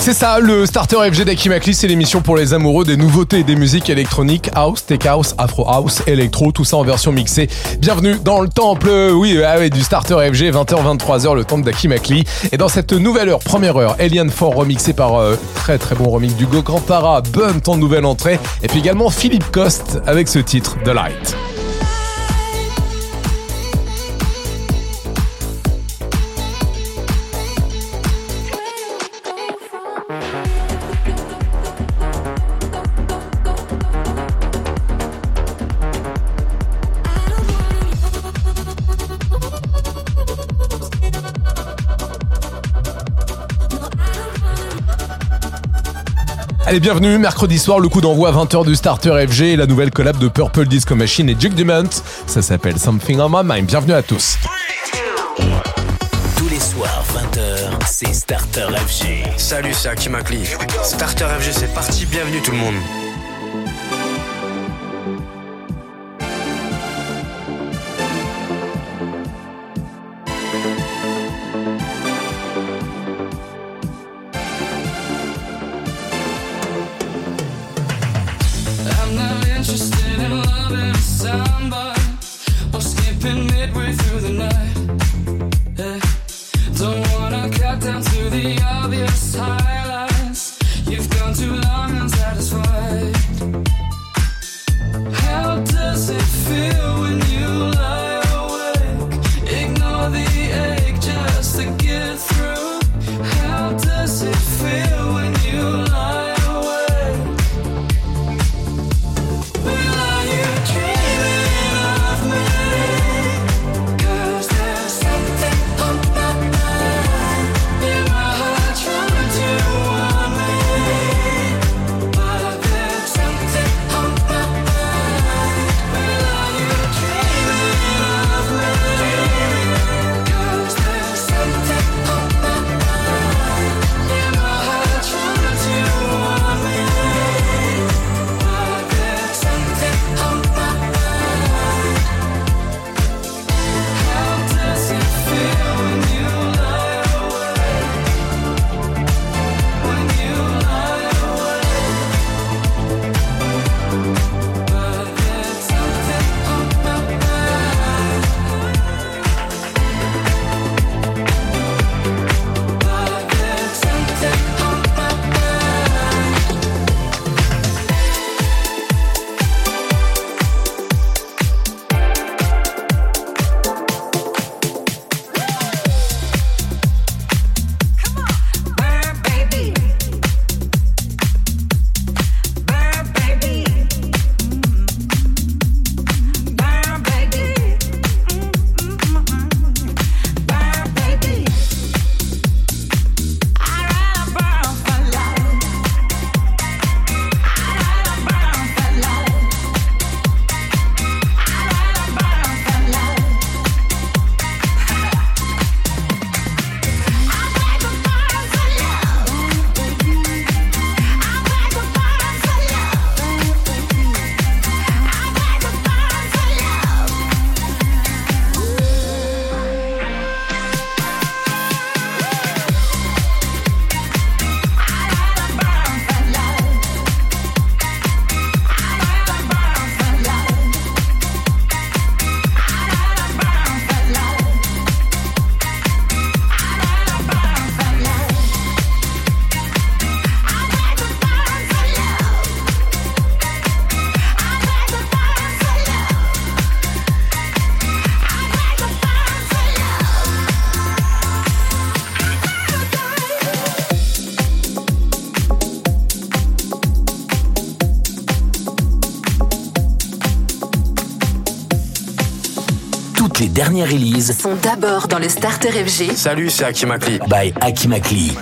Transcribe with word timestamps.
C'est 0.00 0.14
ça, 0.14 0.40
le 0.40 0.64
Starter 0.64 0.96
FG 1.12 1.24
d'Akimakli, 1.24 1.74
c'est 1.74 1.86
l'émission 1.86 2.22
pour 2.22 2.34
les 2.34 2.54
amoureux 2.54 2.86
des 2.86 2.96
nouveautés 2.96 3.40
et 3.40 3.44
des 3.44 3.54
musiques 3.54 3.90
électroniques, 3.90 4.48
house, 4.54 4.86
tech 4.86 5.04
house, 5.04 5.34
afro 5.36 5.68
house, 5.68 6.00
électro, 6.06 6.52
tout 6.52 6.64
ça 6.64 6.78
en 6.78 6.84
version 6.84 7.12
mixée. 7.12 7.50
Bienvenue 7.80 8.16
dans 8.24 8.40
le 8.40 8.48
temple, 8.48 8.88
oui, 9.12 9.38
ah 9.44 9.68
du 9.68 9.82
Starter 9.82 10.14
FG, 10.32 10.52
20h, 10.52 10.96
23h, 10.96 11.34
le 11.34 11.44
temple 11.44 11.64
d'Akimakli. 11.64 12.24
Et 12.50 12.56
dans 12.56 12.68
cette 12.68 12.94
nouvelle 12.94 13.28
heure, 13.28 13.40
première 13.40 13.76
heure, 13.76 13.96
Alien 14.00 14.30
4 14.30 14.56
remixé 14.56 14.94
par 14.94 15.16
euh, 15.16 15.36
très 15.54 15.76
très 15.76 15.94
bon 15.94 16.08
remix 16.08 16.34
du 16.34 16.46
Go 16.46 16.62
Para, 16.62 17.20
Bun, 17.20 17.60
ton 17.62 17.76
nouvelle 17.76 18.06
entrée, 18.06 18.40
et 18.62 18.68
puis 18.68 18.78
également 18.78 19.10
Philippe 19.10 19.50
Coste 19.50 19.98
avec 20.06 20.28
ce 20.28 20.38
titre, 20.38 20.78
The 20.82 20.94
Light. 20.94 21.36
Allez, 46.70 46.78
bienvenue, 46.78 47.18
mercredi 47.18 47.58
soir, 47.58 47.80
le 47.80 47.88
coup 47.88 48.00
d'envoi 48.00 48.28
à 48.28 48.32
20h 48.32 48.64
du 48.64 48.76
Starter 48.76 49.26
FG, 49.26 49.56
la 49.56 49.66
nouvelle 49.66 49.90
collab 49.90 50.18
de 50.18 50.28
Purple 50.28 50.66
Disco 50.66 50.94
Machine 50.94 51.28
et 51.28 51.34
Jug 51.36 51.52
Dumont. 51.52 51.90
Ça 52.28 52.42
s'appelle 52.42 52.78
Something 52.78 53.18
on 53.18 53.28
My 53.28 53.42
Mind. 53.42 53.66
Bienvenue 53.66 53.94
à 53.94 54.04
tous. 54.04 54.38
Tous 56.36 56.48
les 56.48 56.60
soirs, 56.60 57.02
20h, 57.12 57.86
c'est 57.88 58.14
Starter 58.14 58.68
FG. 58.86 59.36
Salut, 59.36 59.74
c'est 59.74 59.88
Hakim 59.88 60.14
Akli. 60.14 60.44
Starter 60.84 61.26
FG, 61.40 61.50
c'est 61.50 61.74
parti. 61.74 62.06
Bienvenue 62.06 62.40
tout 62.40 62.52
le 62.52 62.58
monde. 62.58 62.76
Dernières 263.60 263.88
releases 263.88 264.34
Sont 264.38 264.54
d'abord 264.54 265.06
dans 265.06 265.18
le 265.18 265.28
Starter 265.28 265.68
FG 265.70 266.14
Salut, 266.14 266.48
c'est 266.48 266.64
Hakim 266.64 266.92
Akli. 266.92 267.18
by 267.28 267.52
Akimakli. 267.60 268.32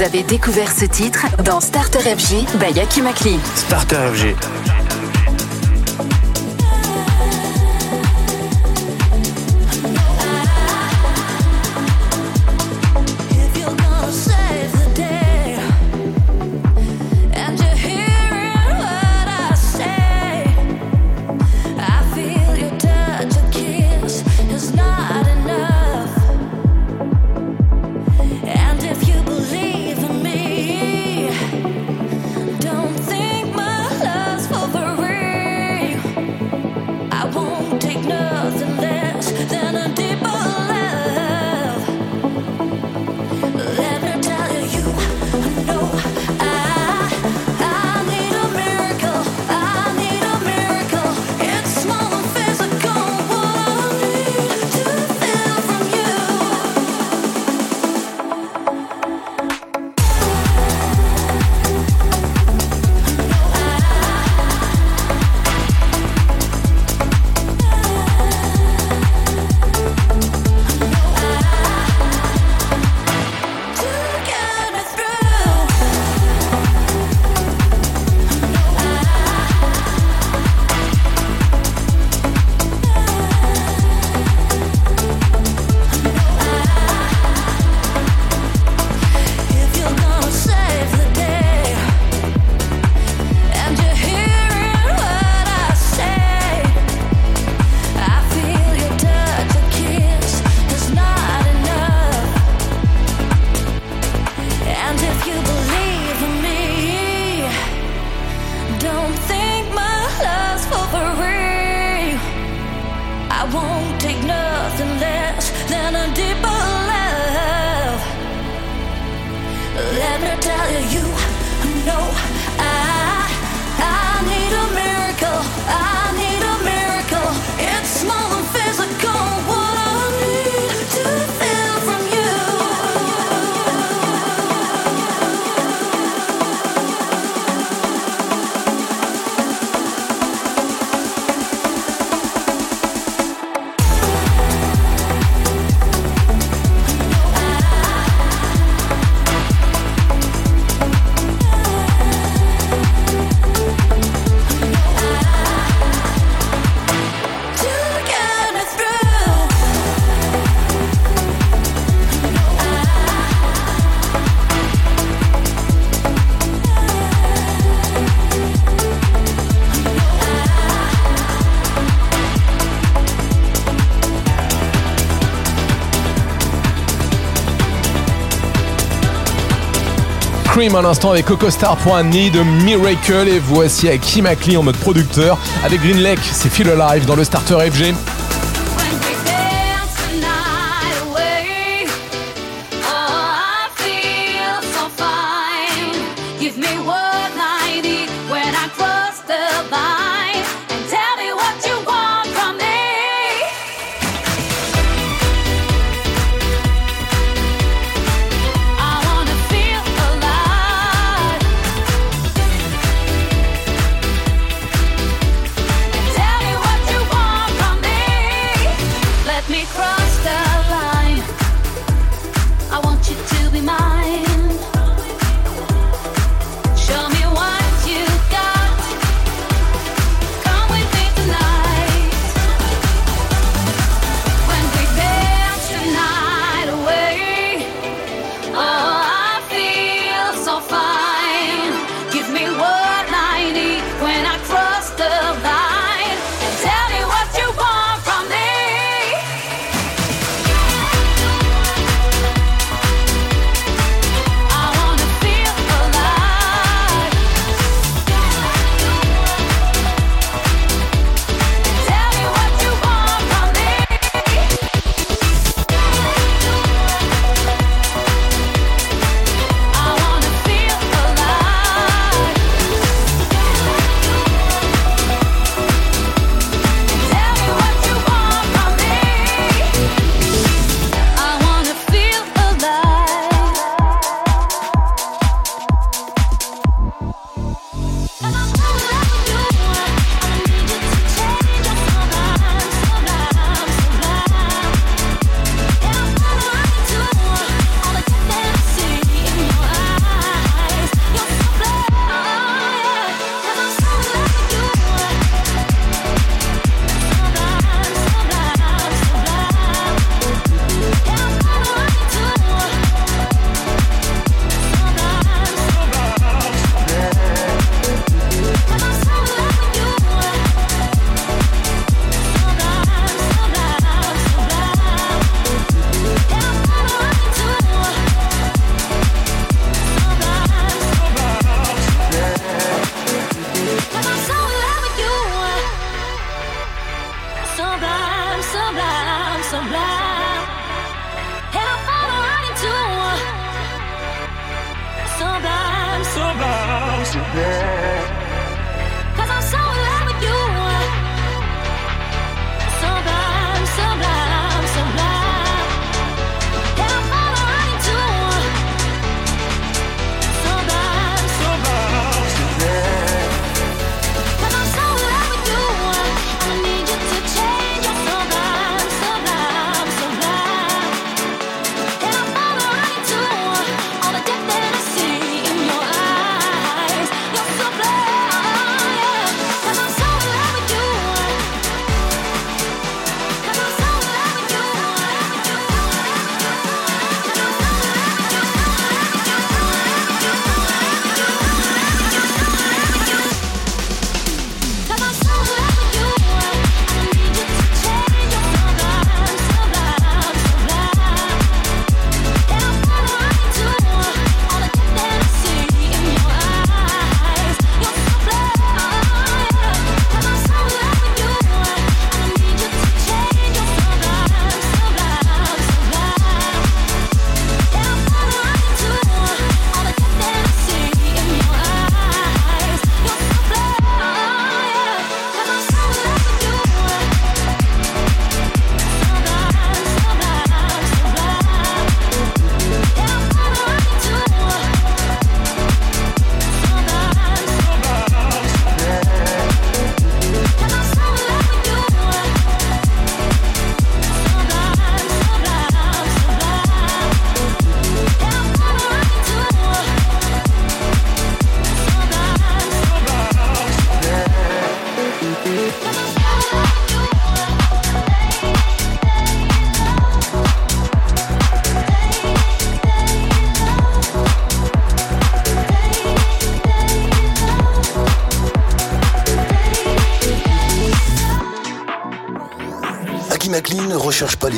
Vous 0.00 0.06
avez 0.06 0.22
découvert 0.22 0.72
ce 0.72 0.86
titre 0.86 1.26
dans 1.44 1.60
Starter 1.60 1.98
FG 1.98 2.46
by 2.58 2.72
Yaki 2.74 3.02
Makli. 3.02 3.38
Starter 3.54 3.96
FG. 4.14 4.34
Cream 180.60 180.74
à 180.74 180.82
l'instant 180.82 181.12
avec 181.12 181.24
Coco 181.24 181.48
Star 181.48 181.78
Miracle 182.44 183.28
et 183.28 183.38
voici 183.38 183.88
avec 183.88 184.02
Kim 184.02 184.26
Ackley 184.26 184.58
en 184.58 184.62
mode 184.62 184.76
producteur 184.76 185.38
avec 185.64 185.80
Green 185.80 186.02
Lake, 186.02 186.20
c'est 186.22 186.50
Feel 186.50 186.68
Alive 186.68 187.06
dans 187.06 187.16
le 187.16 187.24
starter 187.24 187.70
FG. 187.70 188.19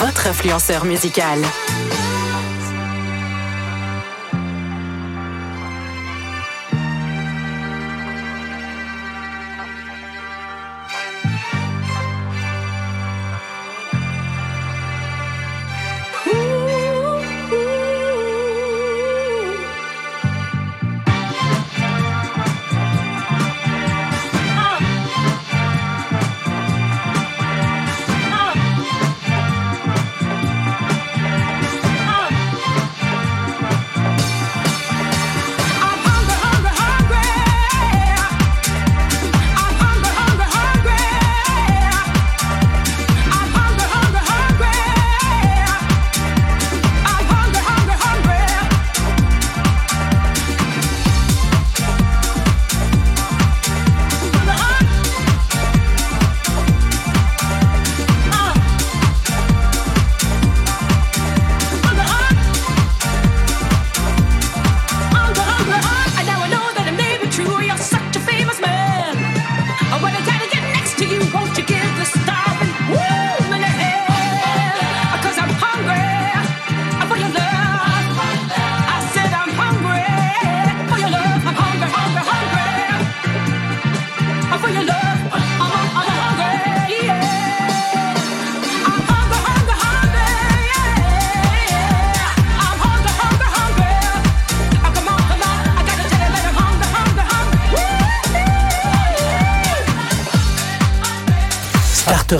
Votre 0.00 0.28
influenceur 0.28 0.86
musical. 0.86 1.38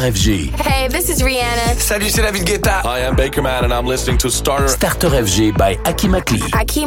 Hey, 0.02 0.88
this 0.88 1.08
is 1.08 1.22
Rihanna. 1.22 1.78
Salut, 1.78 2.10
c'est 2.10 2.22
David 2.22 2.44
Guetta. 2.44 2.82
I 2.84 3.06
am 3.06 3.14
Bakerman 3.14 3.62
and 3.62 3.72
I'm 3.72 3.86
listening 3.86 4.18
to 4.18 4.30
Starter. 4.30 4.66
Starter 4.66 5.10
FG 5.10 5.56
by 5.56 5.78
Aki 5.84 6.08
Makli. 6.08 6.42
Aki 6.52 6.86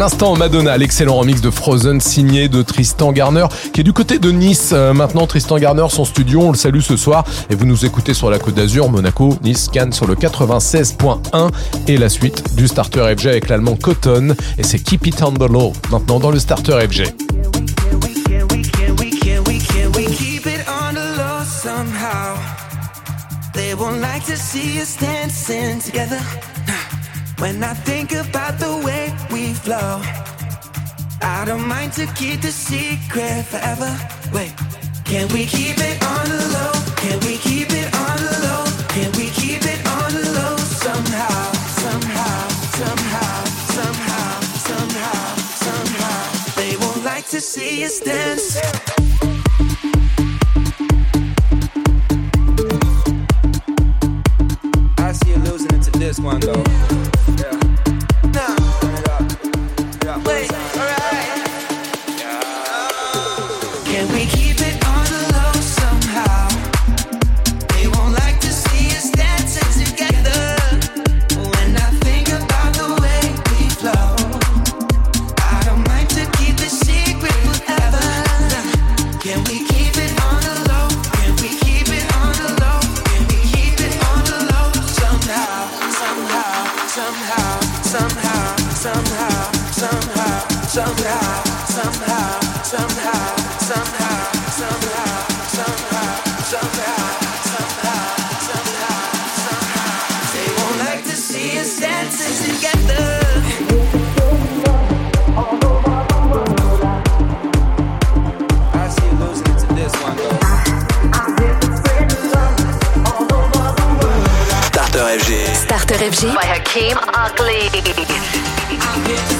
L'instant, 0.00 0.34
Madonna, 0.34 0.78
l'excellent 0.78 1.14
remix 1.14 1.42
de 1.42 1.50
Frozen 1.50 2.00
signé 2.00 2.48
de 2.48 2.62
Tristan 2.62 3.12
Garner, 3.12 3.44
qui 3.74 3.82
est 3.82 3.84
du 3.84 3.92
côté 3.92 4.18
de 4.18 4.30
Nice. 4.30 4.70
Euh, 4.72 4.94
maintenant, 4.94 5.26
Tristan 5.26 5.58
Garner, 5.58 5.84
son 5.90 6.06
studio, 6.06 6.40
on 6.40 6.52
le 6.52 6.56
salue 6.56 6.80
ce 6.80 6.96
soir. 6.96 7.22
Et 7.50 7.54
vous 7.54 7.66
nous 7.66 7.84
écoutez 7.84 8.14
sur 8.14 8.30
la 8.30 8.38
Côte 8.38 8.54
d'Azur, 8.54 8.88
Monaco, 8.88 9.36
Nice, 9.42 9.68
Cannes 9.70 9.92
sur 9.92 10.06
le 10.06 10.14
96.1. 10.14 11.50
Et 11.86 11.98
la 11.98 12.08
suite 12.08 12.56
du 12.56 12.66
Starter 12.66 13.14
FG 13.14 13.26
avec 13.26 13.50
l'allemand 13.50 13.76
Cotton. 13.76 14.34
Et 14.56 14.62
c'est 14.62 14.78
Keep 14.78 15.06
It 15.08 15.22
On 15.22 15.32
The 15.32 15.50
Low, 15.50 15.74
maintenant 15.90 16.18
dans 16.18 16.30
le 16.30 16.38
Starter 16.38 16.78
FG. 16.88 17.04
When 27.40 27.64
I 27.64 27.72
think 27.72 28.12
about 28.12 28.58
the 28.58 28.84
way 28.84 28.99
flow, 29.60 30.00
I 31.22 31.44
don't 31.44 31.66
mind 31.66 31.92
to 31.94 32.06
keep 32.14 32.40
the 32.40 32.52
secret 32.52 33.44
forever. 33.44 33.90
Wait, 34.32 34.52
can 35.04 35.28
we 35.28 35.44
keep 35.44 35.76
it 35.78 35.96
on 36.02 36.24
the 36.28 36.42
low? 36.56 36.72
Can 36.96 37.18
we 37.20 37.36
keep 37.36 37.68
it 37.70 37.88
on 37.94 38.16
the 38.26 38.36
low? 38.46 38.64
Can 38.88 39.10
we 39.18 39.28
keep 39.30 39.62
it 39.62 39.80
on 39.86 40.12
the 40.12 40.26
low 40.38 40.56
somehow? 40.56 41.52
Somehow, 41.84 42.48
somehow, 42.80 43.44
somehow, 43.76 44.40
somehow, 44.68 45.36
somehow. 45.66 46.54
They 46.56 46.76
won't 46.76 47.04
like 47.04 47.26
to 47.28 47.40
see 47.40 47.84
us 47.84 48.00
dance. 48.00 48.79
Starter 115.90 116.12
FG 116.12 116.34
by 116.36 116.46
Hakeem 116.46 116.96
Ugly. 117.14 119.39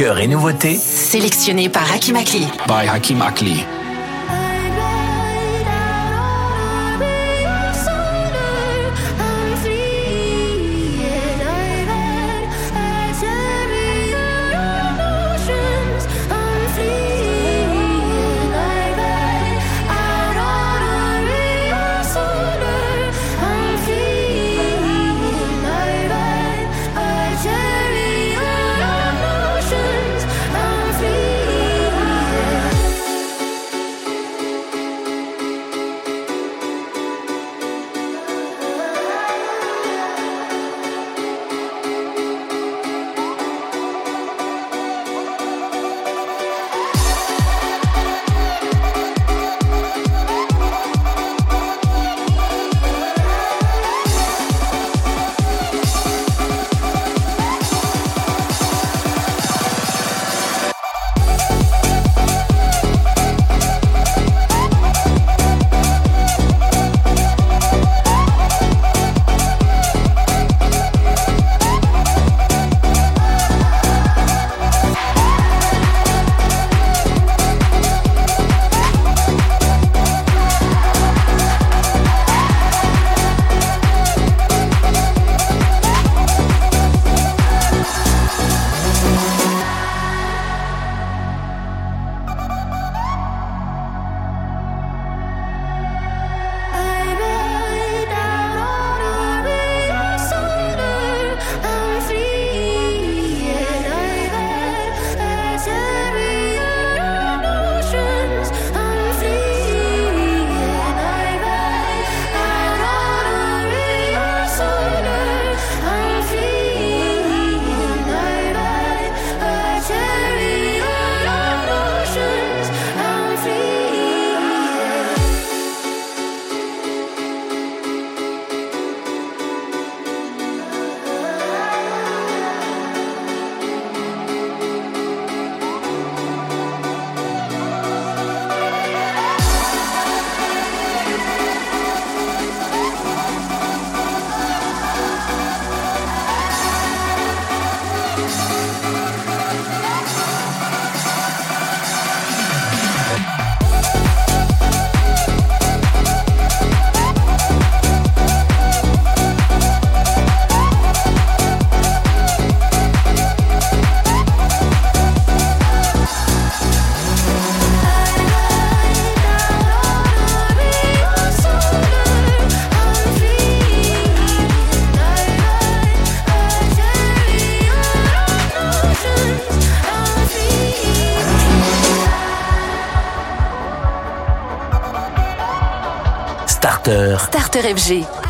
cœur 0.00 0.18
et 0.18 0.28
nouveautés 0.28 0.76
sélectionnés 0.76 1.68
par 1.68 1.82
Hakim 1.92 2.16
Akli. 2.16 2.46
By 2.66 2.88
Hakim 2.88 3.20
Akli. 3.20 3.66
Starter. 186.90 187.64
FG. 187.76 188.29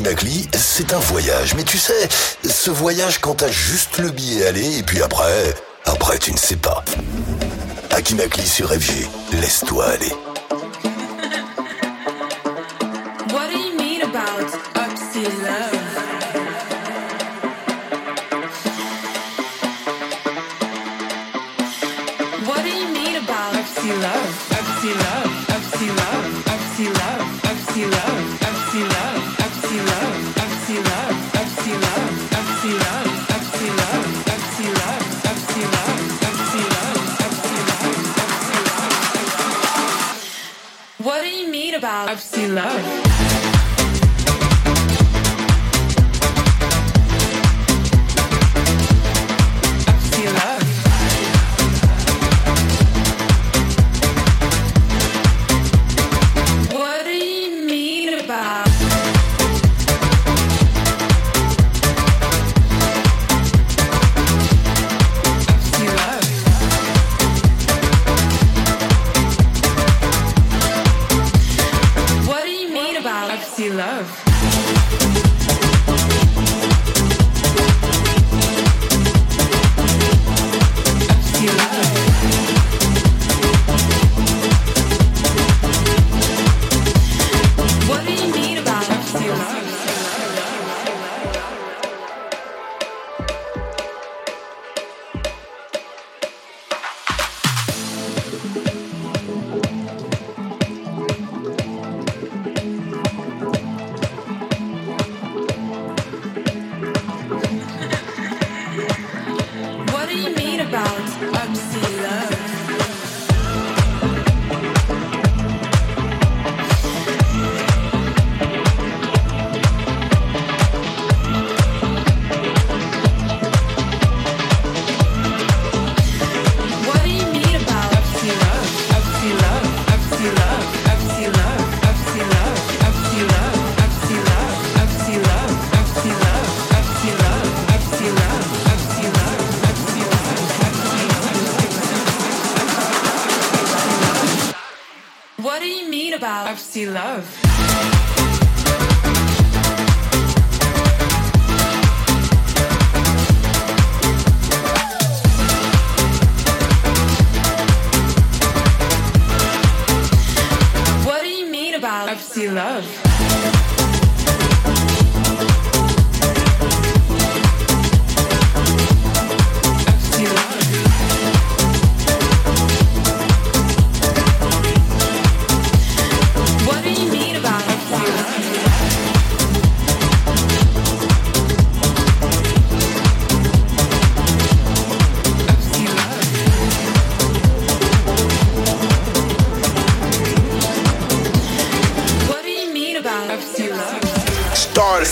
FG 0.00 0.06
by 0.06 0.08
Hakim 0.08 0.12
Akli, 0.12 0.48
c'est 0.56 0.92
un 0.92 0.98
voyage. 0.98 1.54
Mais 1.54 1.64
tu 1.64 1.78
sais, 1.78 2.08
ce 2.48 2.70
voyage 2.70 3.18
quand 3.18 3.36
t'as 3.36 3.50
juste 3.50 3.98
le 3.98 4.10
billet 4.10 4.46
aller 4.46 4.78
et 4.78 4.82
puis 4.82 5.02
après, 5.02 5.54
après 5.84 6.18
tu 6.18 6.32
ne 6.32 6.36
sais 6.36 6.56
pas. 6.56 6.84
Hakim 7.90 8.20
Akli 8.20 8.46
sur 8.46 8.70
FG, 8.72 9.08
laisse-toi 9.40 9.86
aller. 9.86 10.29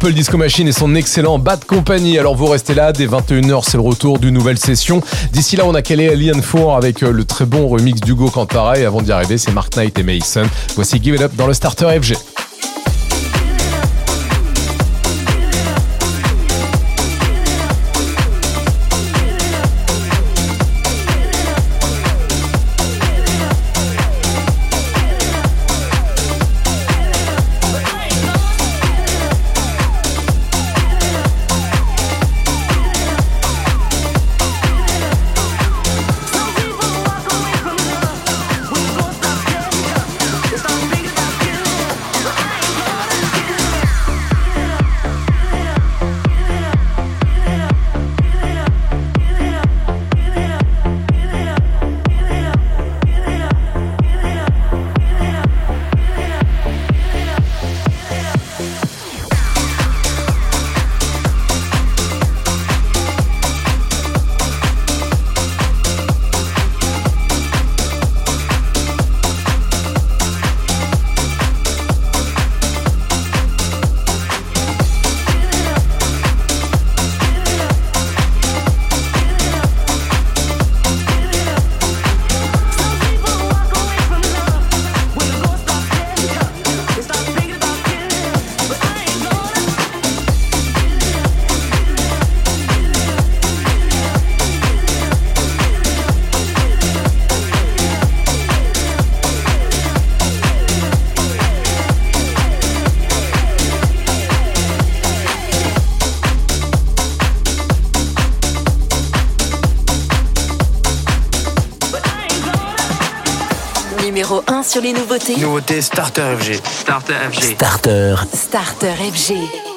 Purple 0.00 0.14
Disco 0.14 0.38
Machine 0.38 0.66
et 0.66 0.72
son 0.72 0.94
excellent 0.94 1.38
Bad 1.38 1.66
Company. 1.66 2.18
Alors 2.18 2.34
vous 2.34 2.46
restez 2.46 2.72
là, 2.72 2.90
dès 2.90 3.06
21h, 3.06 3.62
c'est 3.64 3.76
le 3.76 3.82
retour 3.82 4.18
d'une 4.18 4.32
nouvelle 4.32 4.56
session. 4.56 5.02
D'ici 5.30 5.56
là, 5.56 5.64
on 5.66 5.74
a 5.74 5.82
calé 5.82 6.08
Alien 6.08 6.40
4 6.40 6.70
avec 6.70 7.02
euh, 7.02 7.12
le 7.12 7.24
très 7.24 7.44
bon 7.44 7.68
remix 7.68 8.00
d'Hugo 8.00 8.30
Cantara. 8.30 8.78
Et 8.78 8.86
avant 8.86 9.02
d'y 9.02 9.12
arriver, 9.12 9.36
c'est 9.36 9.52
Mark 9.52 9.76
Knight 9.76 9.98
et 9.98 10.02
Mason. 10.02 10.44
Voici 10.74 11.02
Give 11.02 11.16
It 11.16 11.20
Up 11.20 11.32
dans 11.36 11.46
le 11.46 11.52
Starter 11.52 12.00
FG. 12.00 12.29
Sur 114.70 114.82
les 114.82 114.92
nouveautés. 114.92 115.36
Nouveauté 115.36 115.82
Starter 115.82 116.36
FG. 116.38 116.60
Starter 116.64 117.14
FG. 117.32 117.42
Starter. 117.54 118.14
Starter 118.32 118.94
FG. 119.12 119.69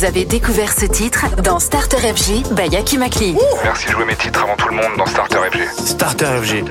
Vous 0.00 0.06
avez 0.06 0.24
découvert 0.24 0.72
ce 0.72 0.86
titre 0.86 1.26
dans 1.42 1.58
Starter 1.58 1.98
FG 1.98 2.54
by 2.54 2.68
Yaki 2.72 2.96
Makli. 2.96 3.36
Merci 3.62 3.84
de 3.84 3.90
jouer 3.90 4.06
mes 4.06 4.16
titres 4.16 4.42
avant 4.42 4.56
tout 4.56 4.68
le 4.68 4.76
monde 4.76 4.96
dans 4.96 5.04
Starter 5.04 5.36
FG. 5.52 5.84
Starter 5.84 6.40
FG. 6.42 6.64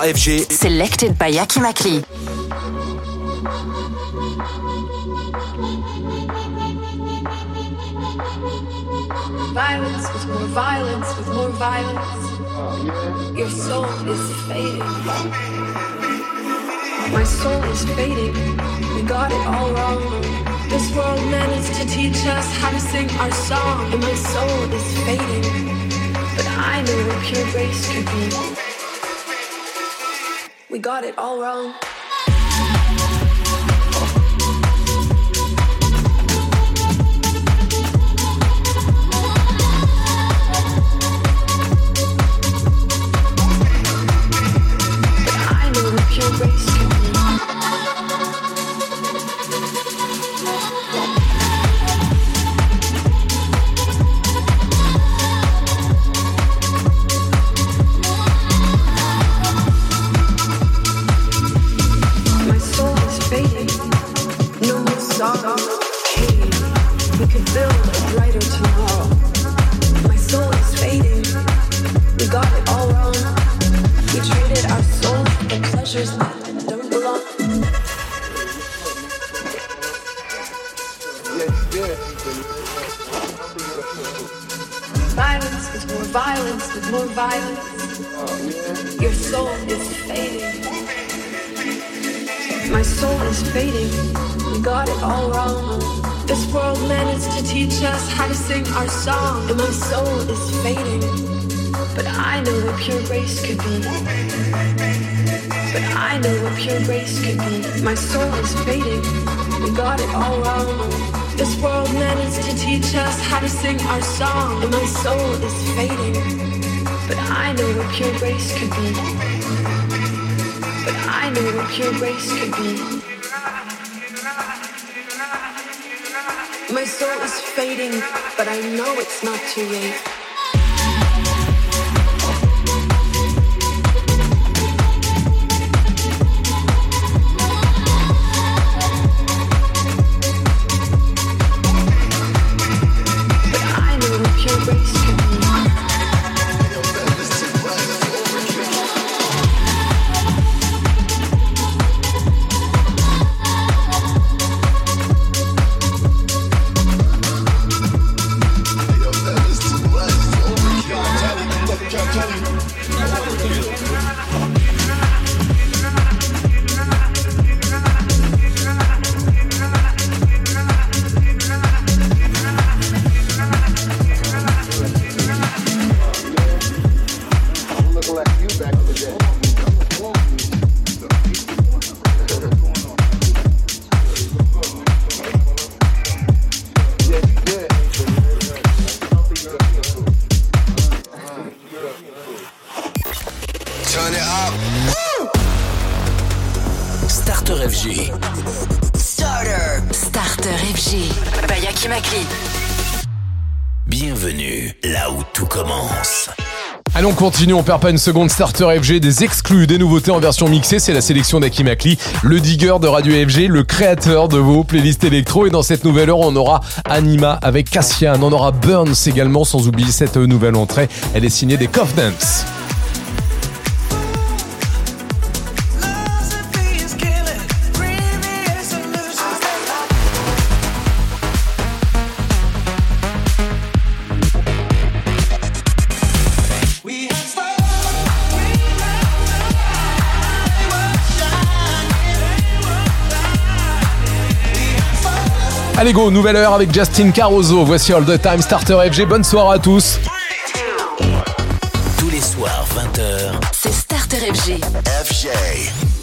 FG. 0.00 0.46
FG. 0.46 0.52
Selected 0.52 1.18
by 1.18 1.30
Yaki 1.30 1.60
Makli. 1.62 2.04
Violence 9.54 10.12
with 10.12 10.26
more 10.26 10.48
violence 10.48 11.16
with 11.16 11.28
more 11.34 11.50
violence. 11.50 13.38
Your 13.38 13.50
soul 13.50 13.84
is 14.08 14.24
fading. 14.48 14.78
My 17.12 17.24
soul 17.24 17.62
is 17.64 17.84
fading. 17.94 18.34
We 18.94 19.02
got 19.02 19.30
it 19.30 19.46
all 19.46 19.70
wrong. 19.72 20.22
This 20.68 20.94
world 20.96 21.20
managed 21.30 21.74
to 21.74 21.86
teach 21.86 22.26
us 22.26 22.46
how 22.58 22.70
to 22.70 22.80
sing 22.80 23.08
our 23.18 23.30
song, 23.30 23.92
and 23.92 24.02
my 24.02 24.14
soul 24.14 24.72
is 24.72 24.98
fading. 25.04 25.44
But 26.36 26.48
I 26.48 26.82
know 26.82 27.06
what 27.08 27.22
pure 27.22 27.46
grace 27.52 27.92
could 27.92 28.06
be. 28.06 28.63
Got 30.84 31.04
it 31.04 31.16
all 31.16 31.40
wrong. 31.40 31.83
Pure 121.74 121.92
grace 121.94 122.30
could 122.38 122.52
be. 122.56 123.02
My 126.72 126.84
soul 126.84 127.20
is 127.22 127.40
fading, 127.56 128.00
but 128.38 128.46
I 128.46 128.60
know 128.76 128.94
it's 129.00 129.24
not 129.24 129.40
too 129.52 129.66
late. 129.66 130.23
Continue, 207.34 207.54
on 207.54 207.64
perd 207.64 207.80
pas 207.82 207.90
une 207.90 207.98
seconde. 207.98 208.30
Starter 208.30 208.78
FG, 208.80 209.00
des 209.00 209.24
exclus, 209.24 209.66
des 209.66 209.76
nouveautés 209.76 210.12
en 210.12 210.20
version 210.20 210.48
mixée. 210.48 210.78
C'est 210.78 210.92
la 210.92 211.00
sélection 211.00 211.40
d'Aki 211.40 211.64
Makli, 211.64 211.98
le 212.22 212.38
digger 212.38 212.76
de 212.80 212.86
Radio 212.86 213.12
FG, 213.12 213.48
le 213.48 213.64
créateur 213.64 214.28
de 214.28 214.38
vos 214.38 214.62
playlists 214.62 215.02
électro. 215.02 215.44
Et 215.44 215.50
dans 215.50 215.62
cette 215.62 215.84
nouvelle 215.84 216.10
heure, 216.10 216.20
on 216.20 216.36
aura 216.36 216.60
Anima 216.84 217.40
avec 217.42 217.68
Cassian. 217.68 218.22
On 218.22 218.30
aura 218.30 218.52
Burns 218.52 218.94
également, 219.06 219.42
sans 219.42 219.66
oublier 219.66 219.90
cette 219.90 220.16
nouvelle 220.16 220.54
entrée. 220.54 220.88
Elle 221.12 221.24
est 221.24 221.28
signée 221.28 221.56
des 221.56 221.66
Covenants. 221.66 222.12
Allez 245.84 245.92
go, 245.92 246.10
nouvelle 246.10 246.36
heure 246.36 246.54
avec 246.54 246.72
Justin 246.72 247.10
Caruso. 247.10 247.62
Voici 247.62 247.92
All 247.92 248.06
the 248.06 248.18
Time 248.18 248.40
Starter 248.40 248.78
FG. 248.90 249.06
Bonne 249.06 249.22
soirée 249.22 249.56
à 249.56 249.58
tous. 249.58 249.98
Tous 251.98 252.08
les 252.08 252.22
soirs, 252.22 252.64
20h. 252.74 253.32
C'est 253.52 253.70
Starter 253.70 254.32
FG. 254.32 254.60
FG. 255.04 255.93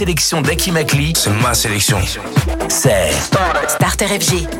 Sélection 0.00 0.40
d'Aki 0.40 0.72
Makli, 0.72 1.12
C'est 1.14 1.28
ma 1.28 1.52
sélection. 1.52 1.98
c'est 2.70 3.12
Starter 3.68 4.06
FG. 4.06 4.59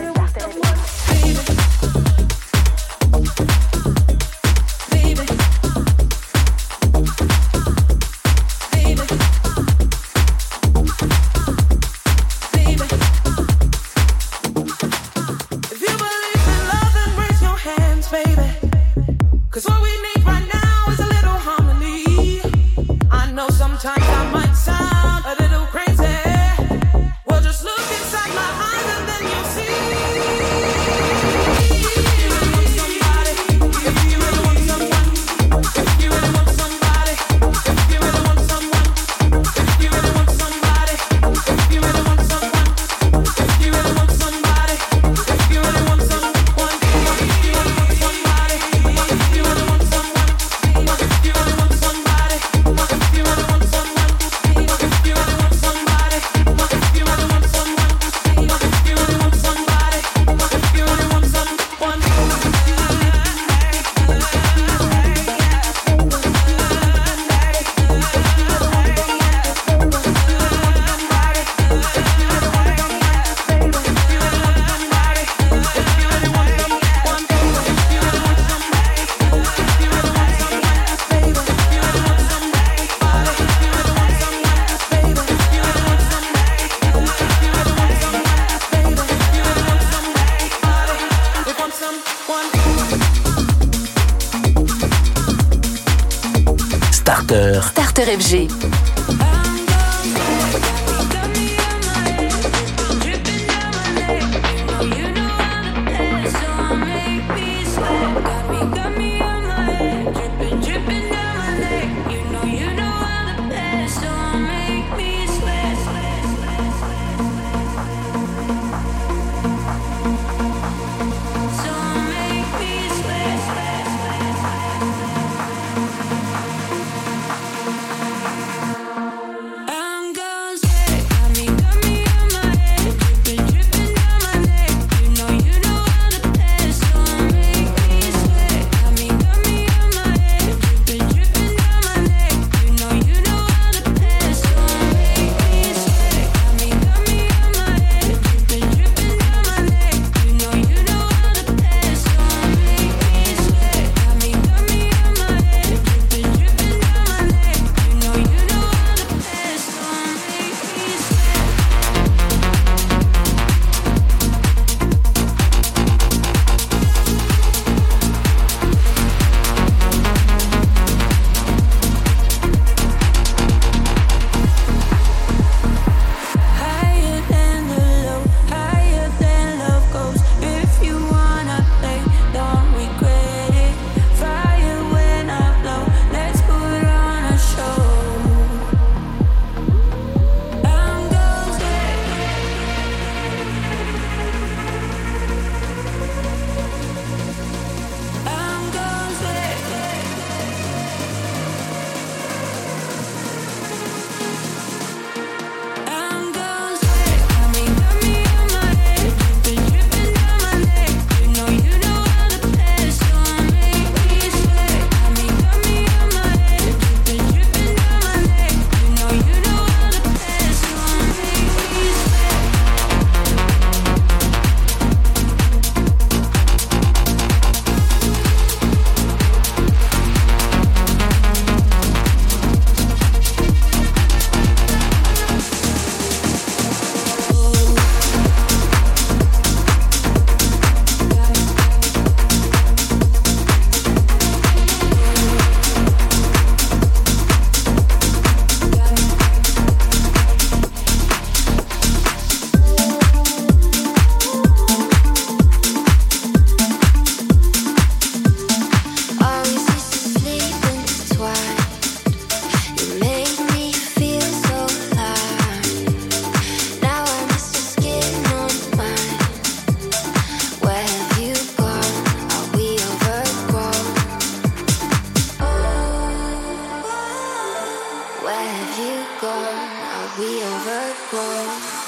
Bye. 281.09 281.80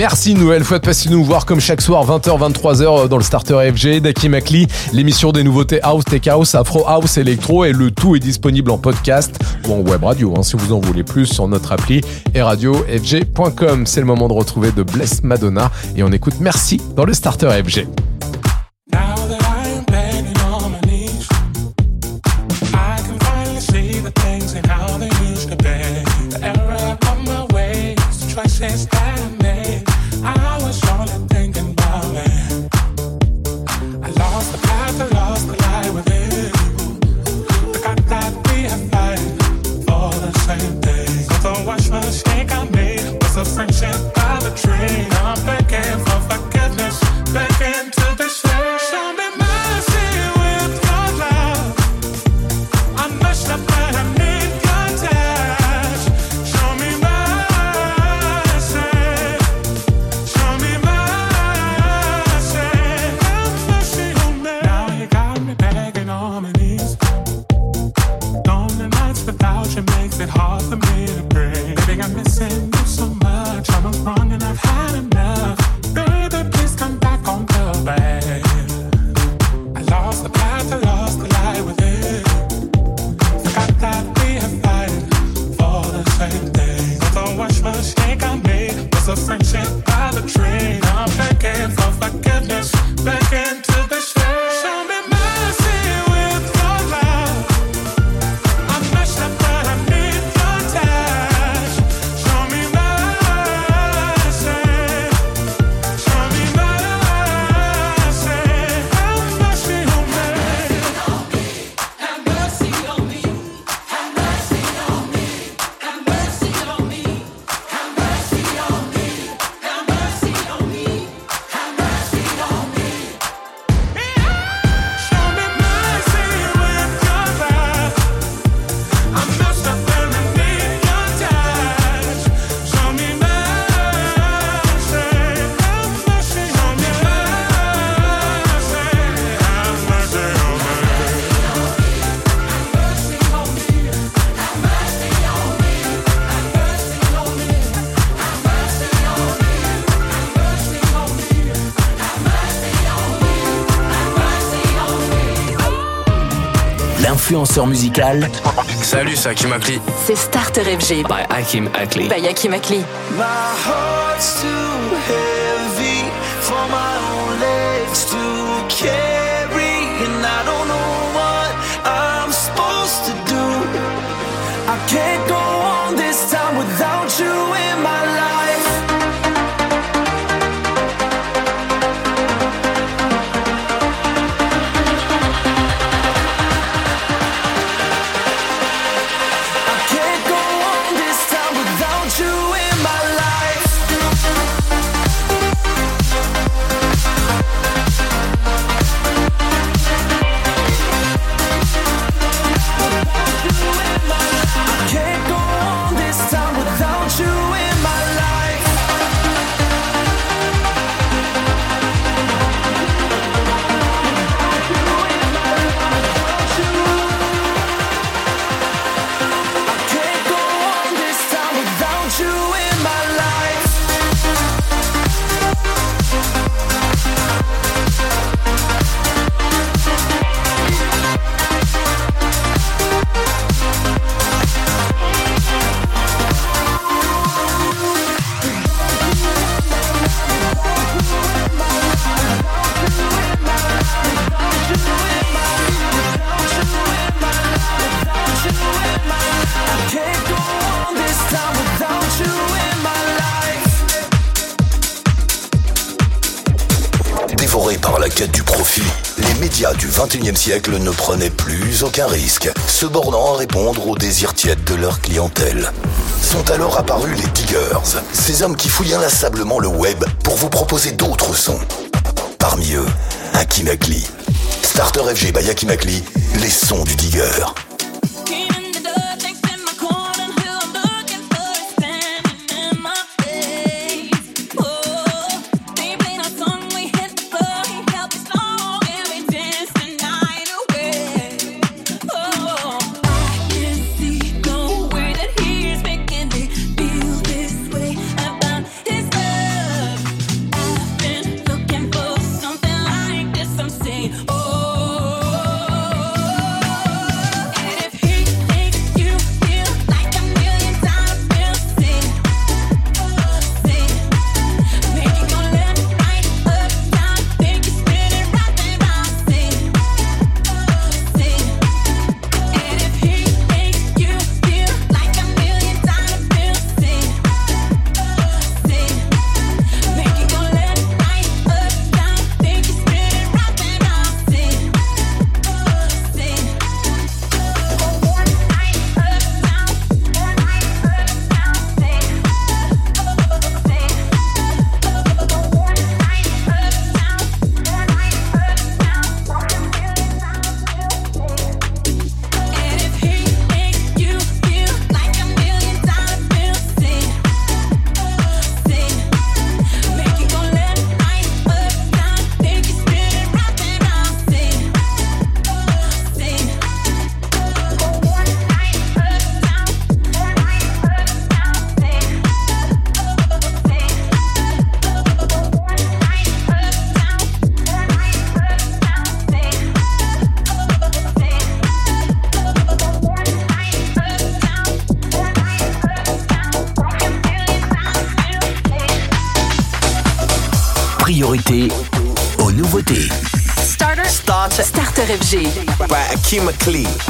Merci 0.00 0.32
une 0.32 0.38
nouvelle 0.38 0.64
fois 0.64 0.78
de 0.78 0.84
passer 0.86 1.10
nous 1.10 1.22
voir 1.22 1.44
comme 1.44 1.60
chaque 1.60 1.82
soir 1.82 2.06
20h 2.06 2.30
euh, 2.30 2.48
23h 2.48 3.08
dans 3.08 3.18
le 3.18 3.22
starter 3.22 3.70
FG 3.70 4.00
Daki 4.00 4.30
Makli, 4.30 4.66
l'émission 4.94 5.30
des 5.30 5.44
nouveautés 5.44 5.78
house, 5.82 6.06
tech 6.06 6.26
house, 6.26 6.54
afro 6.54 6.88
house, 6.88 7.18
Electro 7.18 7.66
et 7.66 7.72
le 7.72 7.90
tout 7.90 8.16
est 8.16 8.18
disponible 8.18 8.70
en 8.70 8.78
podcast 8.78 9.38
ou 9.68 9.74
en 9.74 9.80
web 9.80 10.02
radio 10.02 10.32
hein, 10.38 10.42
si 10.42 10.56
vous 10.56 10.72
en 10.72 10.80
voulez 10.80 11.02
plus 11.02 11.26
sur 11.26 11.46
notre 11.48 11.72
appli 11.72 12.00
et 12.34 12.40
radiofg.com. 12.40 13.84
C'est 13.84 14.00
le 14.00 14.06
moment 14.06 14.28
de 14.28 14.32
retrouver 14.32 14.72
de 14.72 14.82
Bless 14.82 15.22
Madonna 15.22 15.70
et 15.94 16.02
on 16.02 16.10
écoute 16.12 16.36
Merci 16.40 16.80
dans 16.96 17.04
le 17.04 17.12
starter 17.12 17.50
FG. 17.62 17.86
musical. 157.66 158.28
Salut, 158.82 159.16
c'est 159.16 159.28
Hakim 159.28 159.52
Akli. 159.52 159.80
C'est 160.04 160.16
Starter 160.16 160.62
FG. 160.62 161.04
By 161.04 161.26
Hakim 161.30 161.68
Akli. 161.74 162.08
By 162.08 162.26
Hakim 162.26 162.52
Akli. 162.52 162.84
siècle 260.36 260.78
ne 260.78 260.90
prenaient 260.90 261.30
plus 261.30 261.82
aucun 261.82 262.06
risque, 262.06 262.50
se 262.68 262.86
bornant 262.86 263.34
à 263.34 263.38
répondre 263.38 263.88
aux 263.88 263.96
désirs 263.96 264.34
tièdes 264.34 264.64
de 264.64 264.74
leur 264.74 265.00
clientèle. 265.00 265.72
Sont 266.22 266.50
alors 266.50 266.78
apparus 266.78 267.16
les 267.16 267.28
diggers, 267.28 267.78
ces 268.12 268.42
hommes 268.42 268.56
qui 268.56 268.68
fouillent 268.68 268.94
inlassablement 268.94 269.58
le 269.58 269.68
web 269.68 270.04
pour 270.22 270.36
vous 270.36 270.48
proposer 270.48 270.92
d'autres 270.92 271.34
sons. 271.34 271.60
Parmi 272.38 272.72
eux, 272.74 272.86
Akimakli, 273.34 274.06
Starter 274.62 275.02
FG 275.14 275.32
by 275.32 275.50
Akimakli, 275.50 276.02
les 276.40 276.50
sons 276.50 276.84
du 276.84 276.94
digger. 276.96 277.44
RFG. 395.10 395.88
By 395.88 396.14
Akima 396.14 396.52
Klee. 396.52 397.09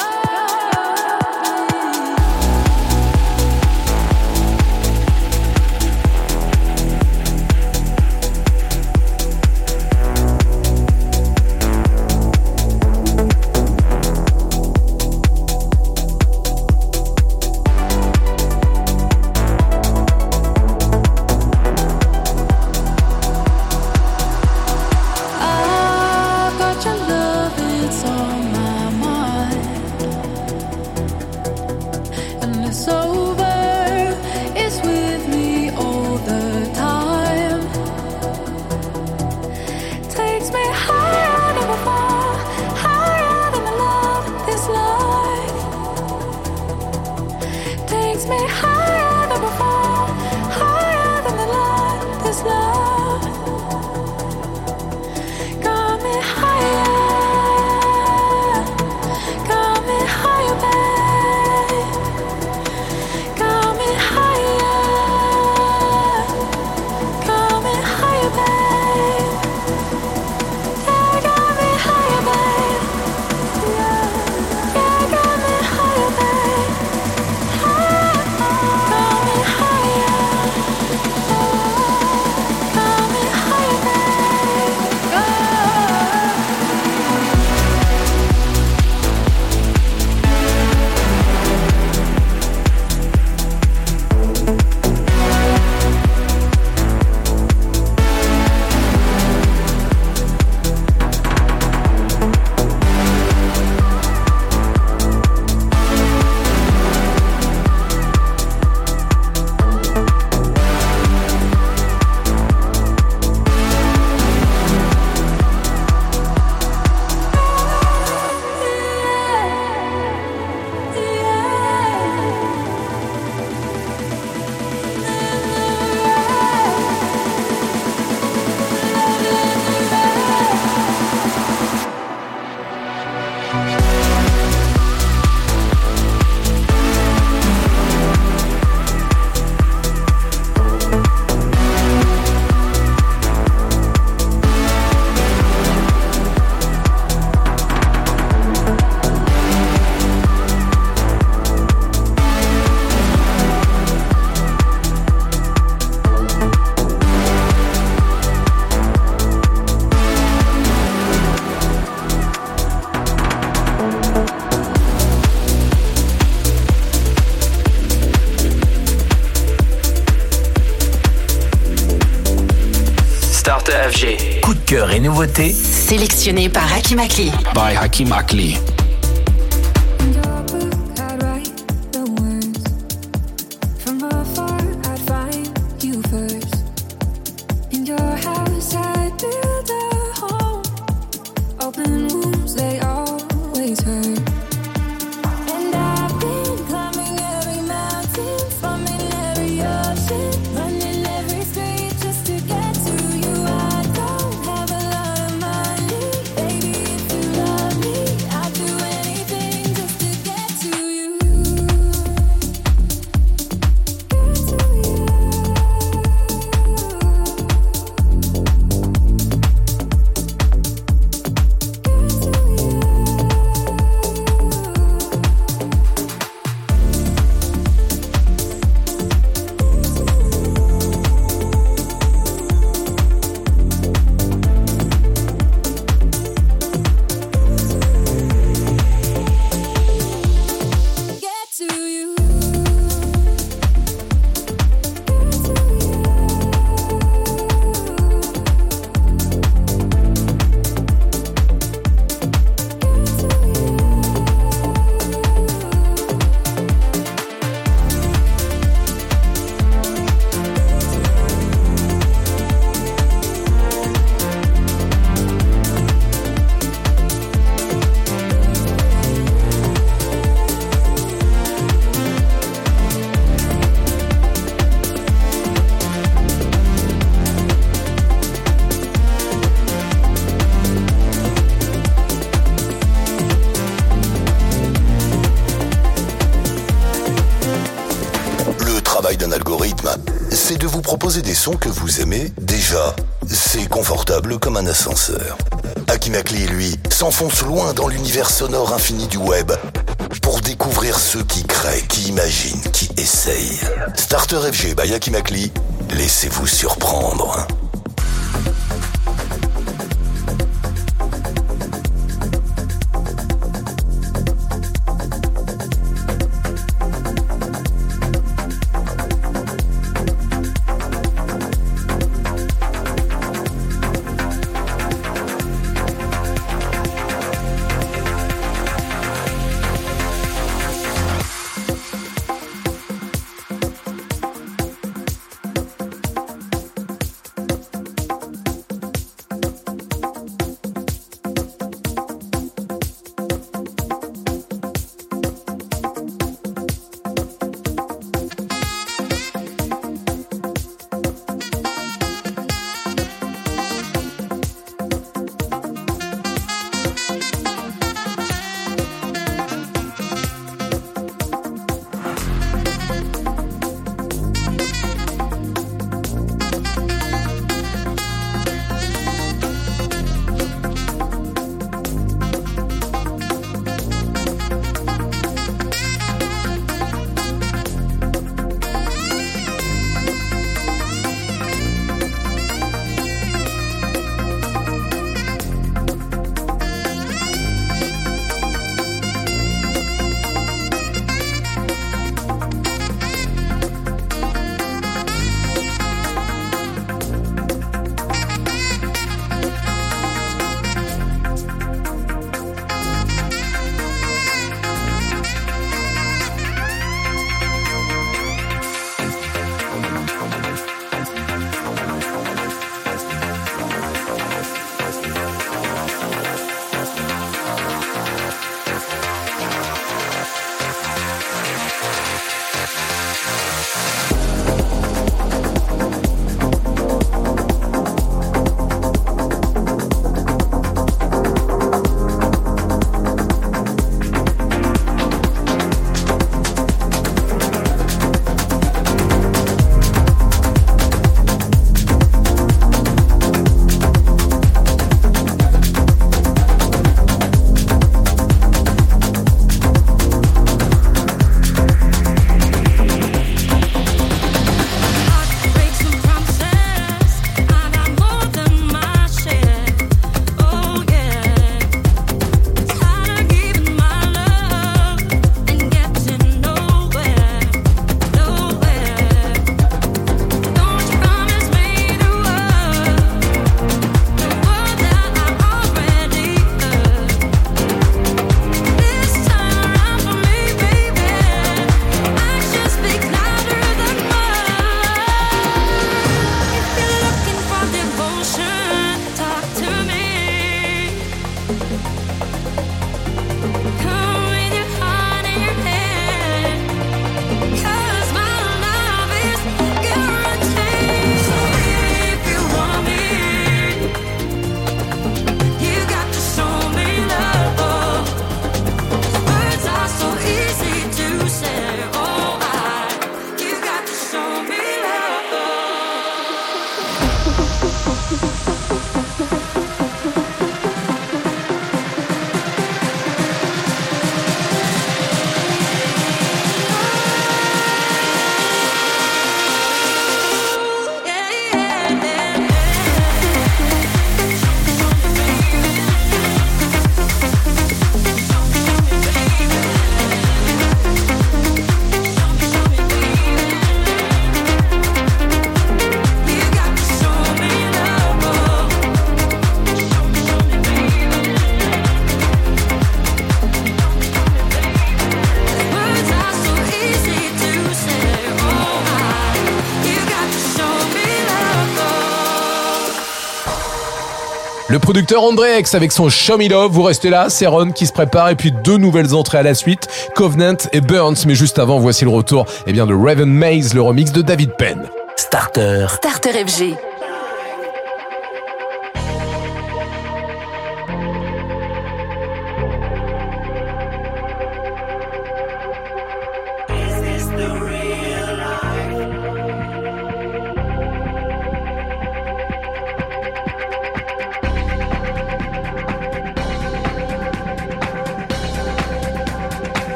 et 174.91 174.99
nouveautés 174.99 175.51
sélectionnés 175.51 176.49
par 176.49 176.63
Hakim 176.73 176.99
Akli. 176.99 177.31
By 177.53 177.75
Hakim 177.75 178.11
Akli. 178.11 178.57
Des 291.21 291.35
sons 291.35 291.55
que 291.55 291.69
vous 291.69 292.01
aimez 292.01 292.31
déjà. 292.41 292.95
C'est 293.27 293.67
confortable 293.67 294.39
comme 294.39 294.57
un 294.57 294.65
ascenseur. 294.65 295.37
Akimakli, 295.87 296.47
lui, 296.47 296.79
s'enfonce 296.89 297.41
loin 297.41 297.73
dans 297.73 297.87
l'univers 297.87 298.29
sonore 298.29 298.73
infini 298.73 299.07
du 299.07 299.17
web 299.17 299.51
pour 300.21 300.41
découvrir 300.41 300.97
ceux 300.99 301.23
qui 301.23 301.43
créent, 301.43 301.85
qui 301.87 302.09
imaginent, 302.09 302.61
qui 302.71 302.89
essayent. 302.97 303.59
Starter 303.95 304.39
FG 304.51 304.75
by 304.75 304.93
Akimakli, 304.93 305.51
laissez-vous 305.91 306.47
surprendre. 306.47 307.47
Le 564.71 564.79
producteur 564.79 565.21
André 565.21 565.59
X 565.59 565.75
avec 565.75 565.91
son 565.91 566.07
Show 566.07 566.37
Me 566.37 566.47
Love, 566.47 566.71
vous 566.71 566.83
restez 566.83 567.09
là, 567.09 567.29
c'est 567.29 567.45
Ron 567.45 567.73
qui 567.73 567.85
se 567.85 567.91
prépare 567.91 568.29
et 568.29 568.35
puis 568.35 568.53
deux 568.53 568.77
nouvelles 568.77 569.13
entrées 569.13 569.37
à 569.37 569.43
la 569.43 569.53
suite, 569.53 569.89
Covenant 570.15 570.55
et 570.71 570.79
Burns, 570.79 571.25
mais 571.27 571.35
juste 571.35 571.59
avant 571.59 571.77
voici 571.77 572.05
le 572.05 572.09
retour 572.09 572.45
eh 572.67 572.71
bien, 572.71 572.87
de 572.87 572.93
Raven 572.93 573.29
Maze, 573.29 573.73
le 573.73 573.81
remix 573.81 574.13
de 574.13 574.21
David 574.21 574.51
Penn. 574.57 574.87
Starter. 575.17 575.87
Starter 575.89 576.45
FG. 576.47 576.90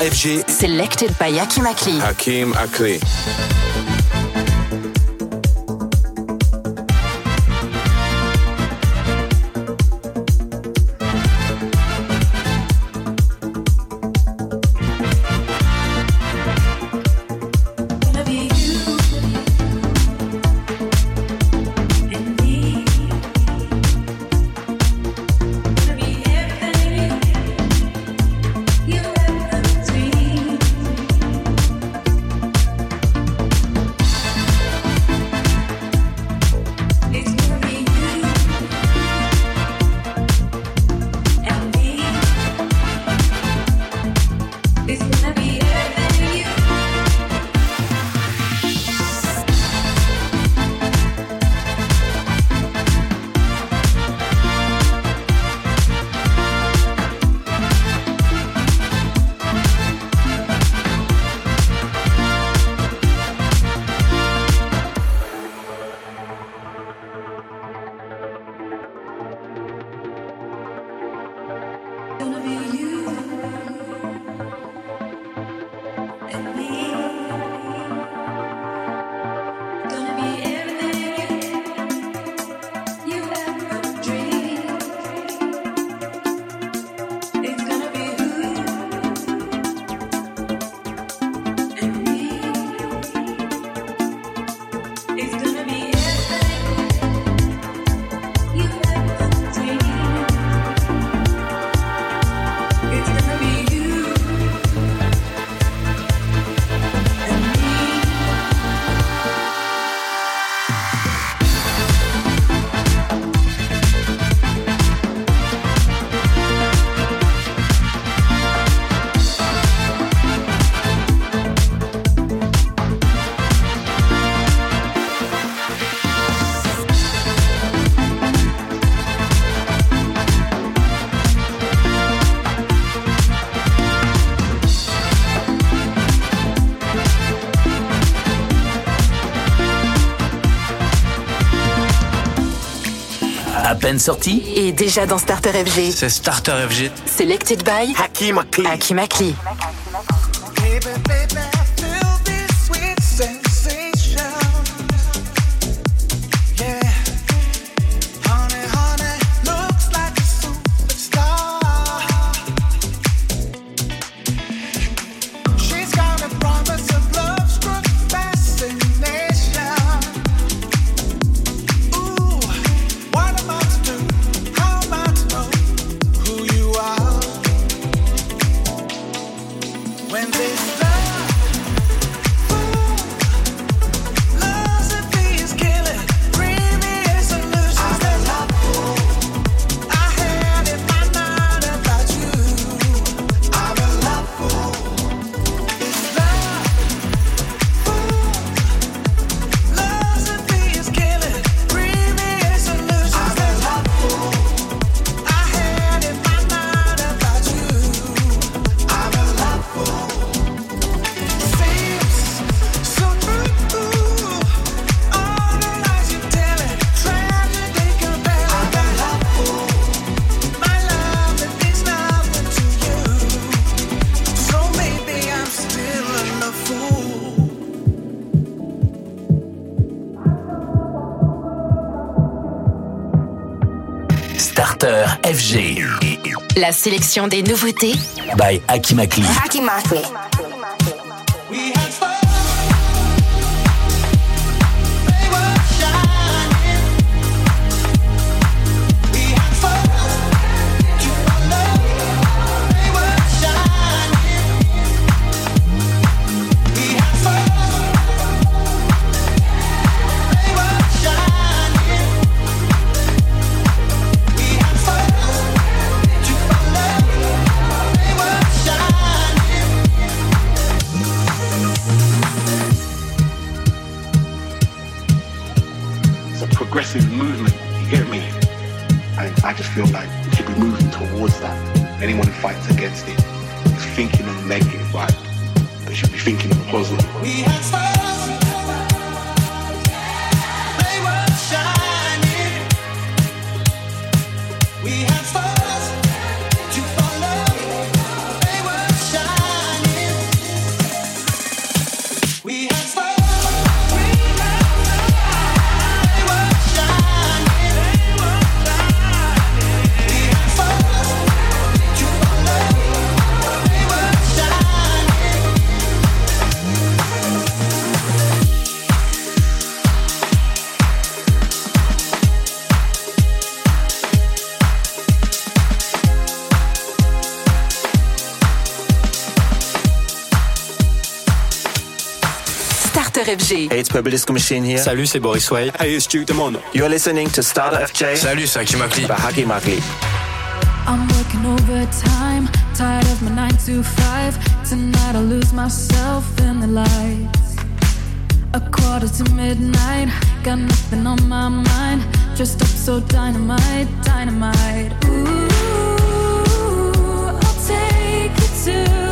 FG. 0.00 0.48
Selected 0.48 1.16
by 1.18 1.30
Hakim 1.30 1.64
Akli. 1.64 1.98
Hakim 2.00 2.52
Akli. 2.52 3.83
and 76.34 76.93
prochaine 143.94 143.98
sortie 143.98 144.42
est 144.56 144.72
déjà 144.72 145.06
dans 145.06 145.18
Starter 145.18 145.50
FG. 145.50 145.92
C'est 145.94 146.08
Starter 146.08 146.52
FG. 146.68 146.90
Selected 147.06 147.62
by 147.62 147.94
Hakim 147.96 148.38
Akli. 148.38 148.66
Hakim 148.66 148.98
Akli. 148.98 149.34
sélection 236.84 237.28
des 237.28 237.42
nouveautés 237.42 237.94
by 238.36 238.60
Akimakli. 238.68 239.24
Akimakli. 239.42 240.02
FG. 333.26 333.70
Hey, 333.70 333.80
it's 333.80 333.88
Purple 333.88 334.10
Disco 334.10 334.32
Machine 334.32 334.64
here. 334.64 334.78
Salut, 334.78 335.06
c'est 335.06 335.20
Boris 335.20 335.50
Way. 335.50 335.70
Hey, 335.78 335.94
it's 335.94 336.06
Duke 336.06 336.26
Demon. 336.26 336.56
You're 336.72 336.88
listening 336.88 337.28
to 337.30 337.42
Starter 337.42 337.78
FJ. 337.78 338.16
Salut, 338.16 338.46
c'est 338.46 338.60
Hakim 338.60 338.80
Akli. 338.80 339.06
By 339.06 339.14
Hakim 339.14 339.50
Akli. 339.50 339.80
I'm 340.86 341.08
working 341.08 341.46
overtime, 341.46 342.48
tired 342.74 343.06
of 343.06 343.22
my 343.22 343.30
9 343.30 343.56
to 343.66 343.82
5. 343.82 344.68
Tonight 344.68 345.14
I'll 345.14 345.22
lose 345.22 345.52
myself 345.52 346.24
in 346.40 346.60
the 346.60 346.66
lights. 346.66 347.56
A 348.52 348.60
quarter 348.60 349.08
to 349.08 349.24
midnight, 349.32 350.08
got 350.42 350.58
nothing 350.58 351.06
on 351.06 351.26
my 351.28 351.48
mind. 351.48 352.04
Dressed 352.36 352.60
up 352.60 352.68
so 352.68 353.00
dynamite, 353.00 353.88
dynamite. 354.02 354.92
Ooh, 355.06 355.48
I'll 357.40 357.66
take 357.66 358.34
to. 358.64 359.03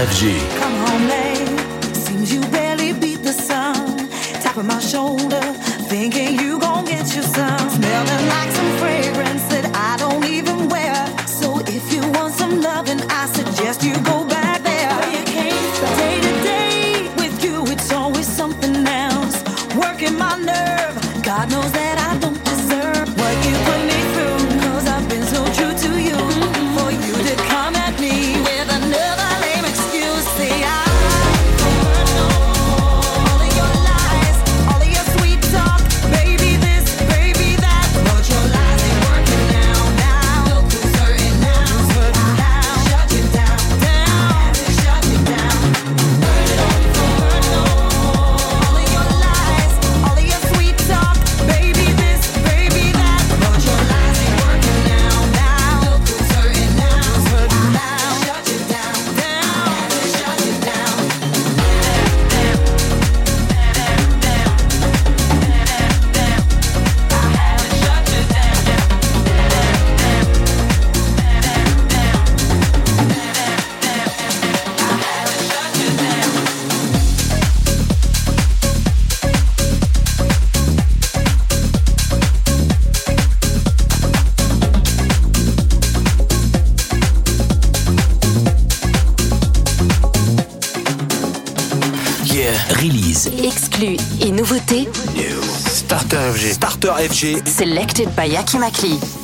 RFG. 0.00 0.59
FG. 97.00 97.46
Selected 97.46 98.14
by 98.14 98.28
Yaki 98.28 98.58
Makli. 98.58 99.19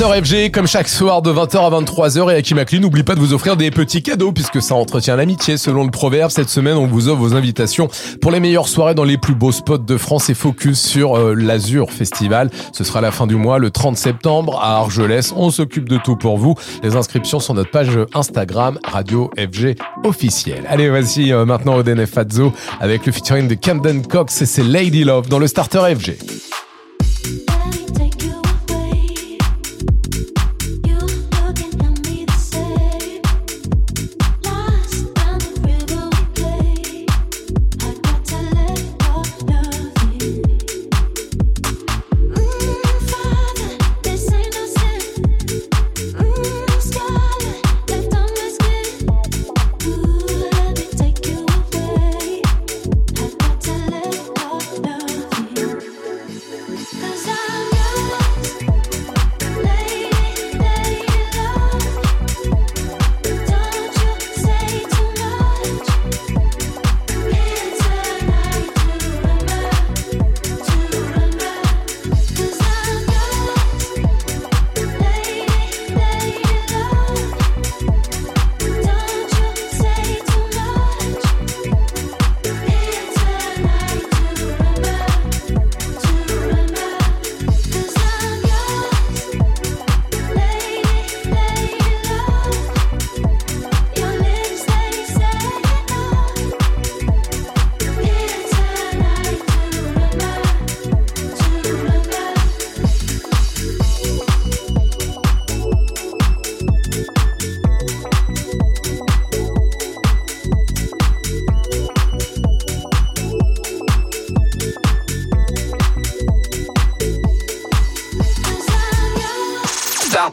Starter 0.00 0.22
FG, 0.22 0.50
comme 0.50 0.66
chaque 0.66 0.88
soir 0.88 1.20
de 1.20 1.30
20h 1.30 1.58
à 1.58 1.78
23h. 1.78 2.32
Et 2.32 2.36
Aki 2.36 2.54
Makli, 2.54 2.80
n'oublie 2.80 3.02
pas 3.02 3.14
de 3.14 3.20
vous 3.20 3.34
offrir 3.34 3.58
des 3.58 3.70
petits 3.70 4.02
cadeaux 4.02 4.32
puisque 4.32 4.62
ça 4.62 4.74
entretient 4.74 5.14
l'amitié. 5.14 5.58
Selon 5.58 5.84
le 5.84 5.90
proverbe, 5.90 6.30
cette 6.30 6.48
semaine, 6.48 6.78
on 6.78 6.86
vous 6.86 7.08
offre 7.08 7.20
vos 7.20 7.34
invitations 7.34 7.86
pour 8.22 8.30
les 8.30 8.40
meilleures 8.40 8.68
soirées 8.68 8.94
dans 8.94 9.04
les 9.04 9.18
plus 9.18 9.34
beaux 9.34 9.52
spots 9.52 9.76
de 9.76 9.98
France 9.98 10.30
et 10.30 10.34
focus 10.34 10.80
sur 10.80 11.18
euh, 11.18 11.34
l'Azur 11.34 11.92
Festival. 11.92 12.48
Ce 12.72 12.82
sera 12.82 13.02
la 13.02 13.10
fin 13.10 13.26
du 13.26 13.34
mois, 13.34 13.58
le 13.58 13.70
30 13.70 13.98
septembre 13.98 14.58
à 14.62 14.76
Argelès. 14.76 15.34
On 15.36 15.50
s'occupe 15.50 15.86
de 15.86 15.98
tout 15.98 16.16
pour 16.16 16.38
vous. 16.38 16.54
Les 16.82 16.96
inscriptions 16.96 17.38
sur 17.38 17.52
notre 17.52 17.70
page 17.70 17.90
Instagram 18.14 18.78
Radio 18.82 19.30
FG 19.36 19.74
officielle. 20.04 20.64
Allez, 20.66 20.88
voici 20.88 21.30
euh, 21.30 21.44
maintenant 21.44 21.76
Oden 21.76 22.06
Fazzo 22.06 22.54
avec 22.80 23.04
le 23.04 23.12
featuring 23.12 23.48
de 23.48 23.54
Camden 23.54 24.06
Cox 24.06 24.40
et 24.40 24.46
c'est 24.46 24.64
Lady 24.64 25.04
Love 25.04 25.28
dans 25.28 25.38
le 25.38 25.46
Starter 25.46 25.94
FG. 25.94 26.29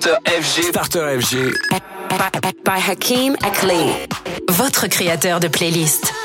Starter 0.08 0.42
FG. 0.42 0.64
Starter 0.70 1.20
FG. 1.20 1.34
By 2.64 2.80
Hakim 2.80 3.36
Akli. 3.44 4.08
Votre 4.48 4.88
créateur 4.88 5.42
de 5.42 5.50
playlist. 5.50 6.17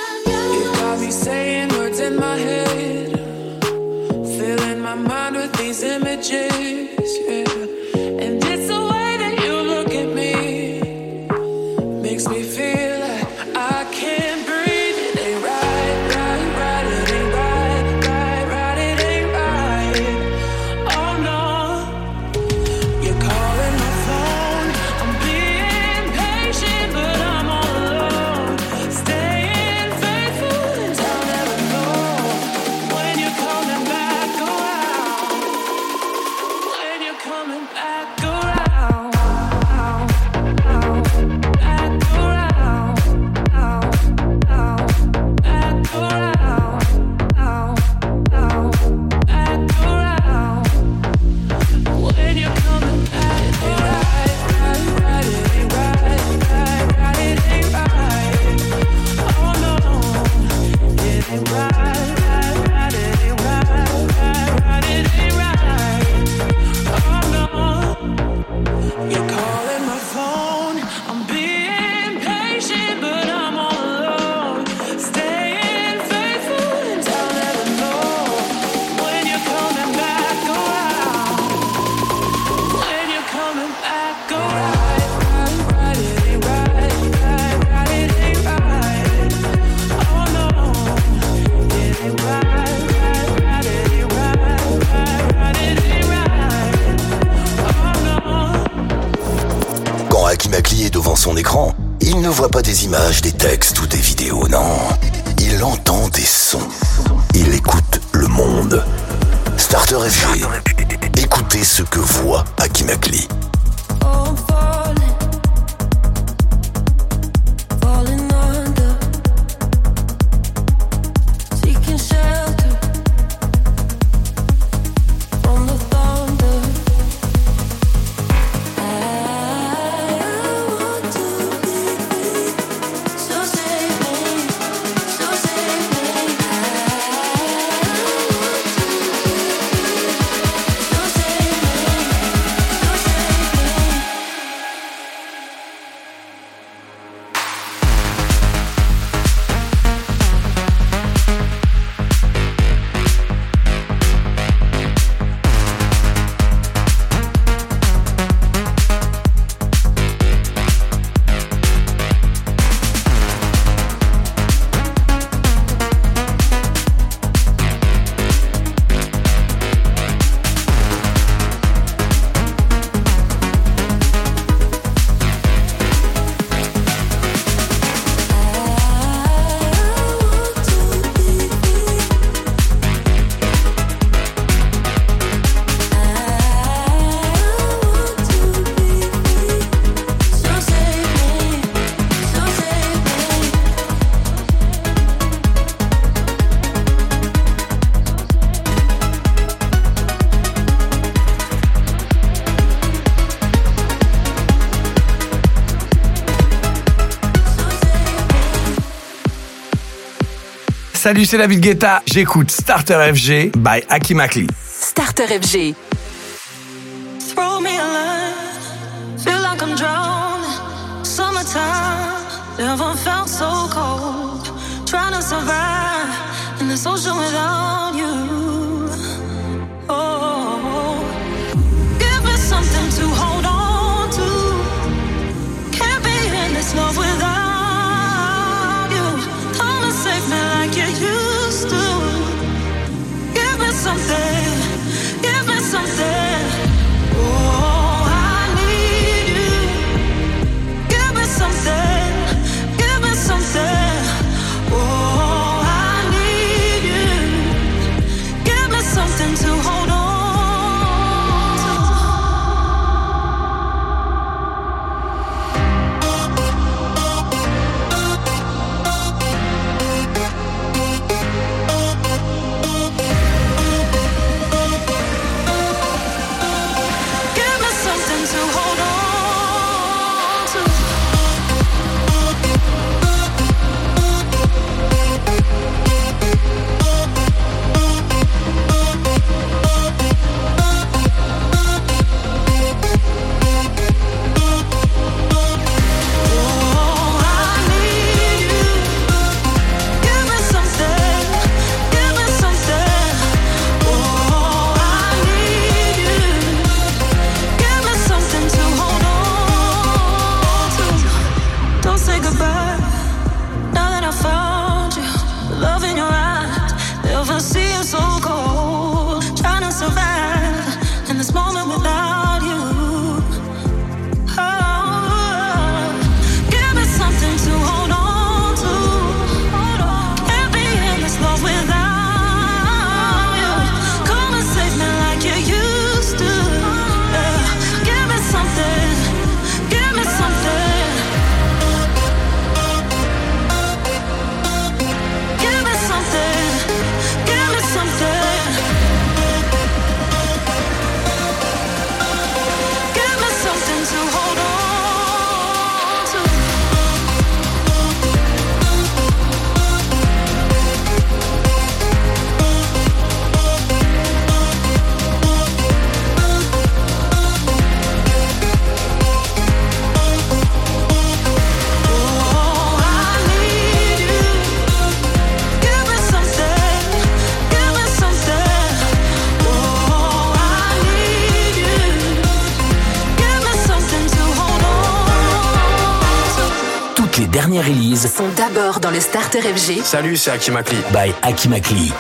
Son 101.23 101.37
écran, 101.37 101.73
il 102.01 102.21
ne 102.21 102.29
voit 102.29 102.49
pas 102.49 102.63
des 102.63 102.85
images, 102.85 103.23
des 103.23 103.31
textes 103.31 103.81
ou 103.81 103.87
des 103.87 103.97
vidéos, 103.97 104.49
non. 104.49 104.77
Il 105.39 105.63
entend 105.63 106.09
des 106.09 106.25
sons. 106.25 106.59
Il 107.37 107.55
écoute 107.55 108.01
le 108.11 108.27
monde. 108.27 108.85
Starter 109.57 109.99
FG. 110.01 110.45
Écoutez 111.17 111.63
ce 111.63 111.85
que 111.85 112.01
voit 112.01 112.43
Hakim 112.59 112.91
Salut, 211.03 211.27
c'est 211.27 211.37
David 211.37 211.59
Guetta. 211.59 212.01
J'écoute 212.07 212.53
Starter 212.53 213.13
FG 213.13 213.51
by 213.57 213.83
Aki 213.89 214.15
Makli. 214.15 214.47
Starter 214.65 215.27
FG. 215.27 215.75
collabore 388.53 388.81
dans 388.81 388.91
le 388.91 389.01
Starter 389.01 389.41
FG. 389.41 389.83
Salut, 389.83 390.17
c'est 390.17 390.31
Akimakli. 390.31 390.79
Bye 390.93 391.15
Akimakli. 391.23 391.93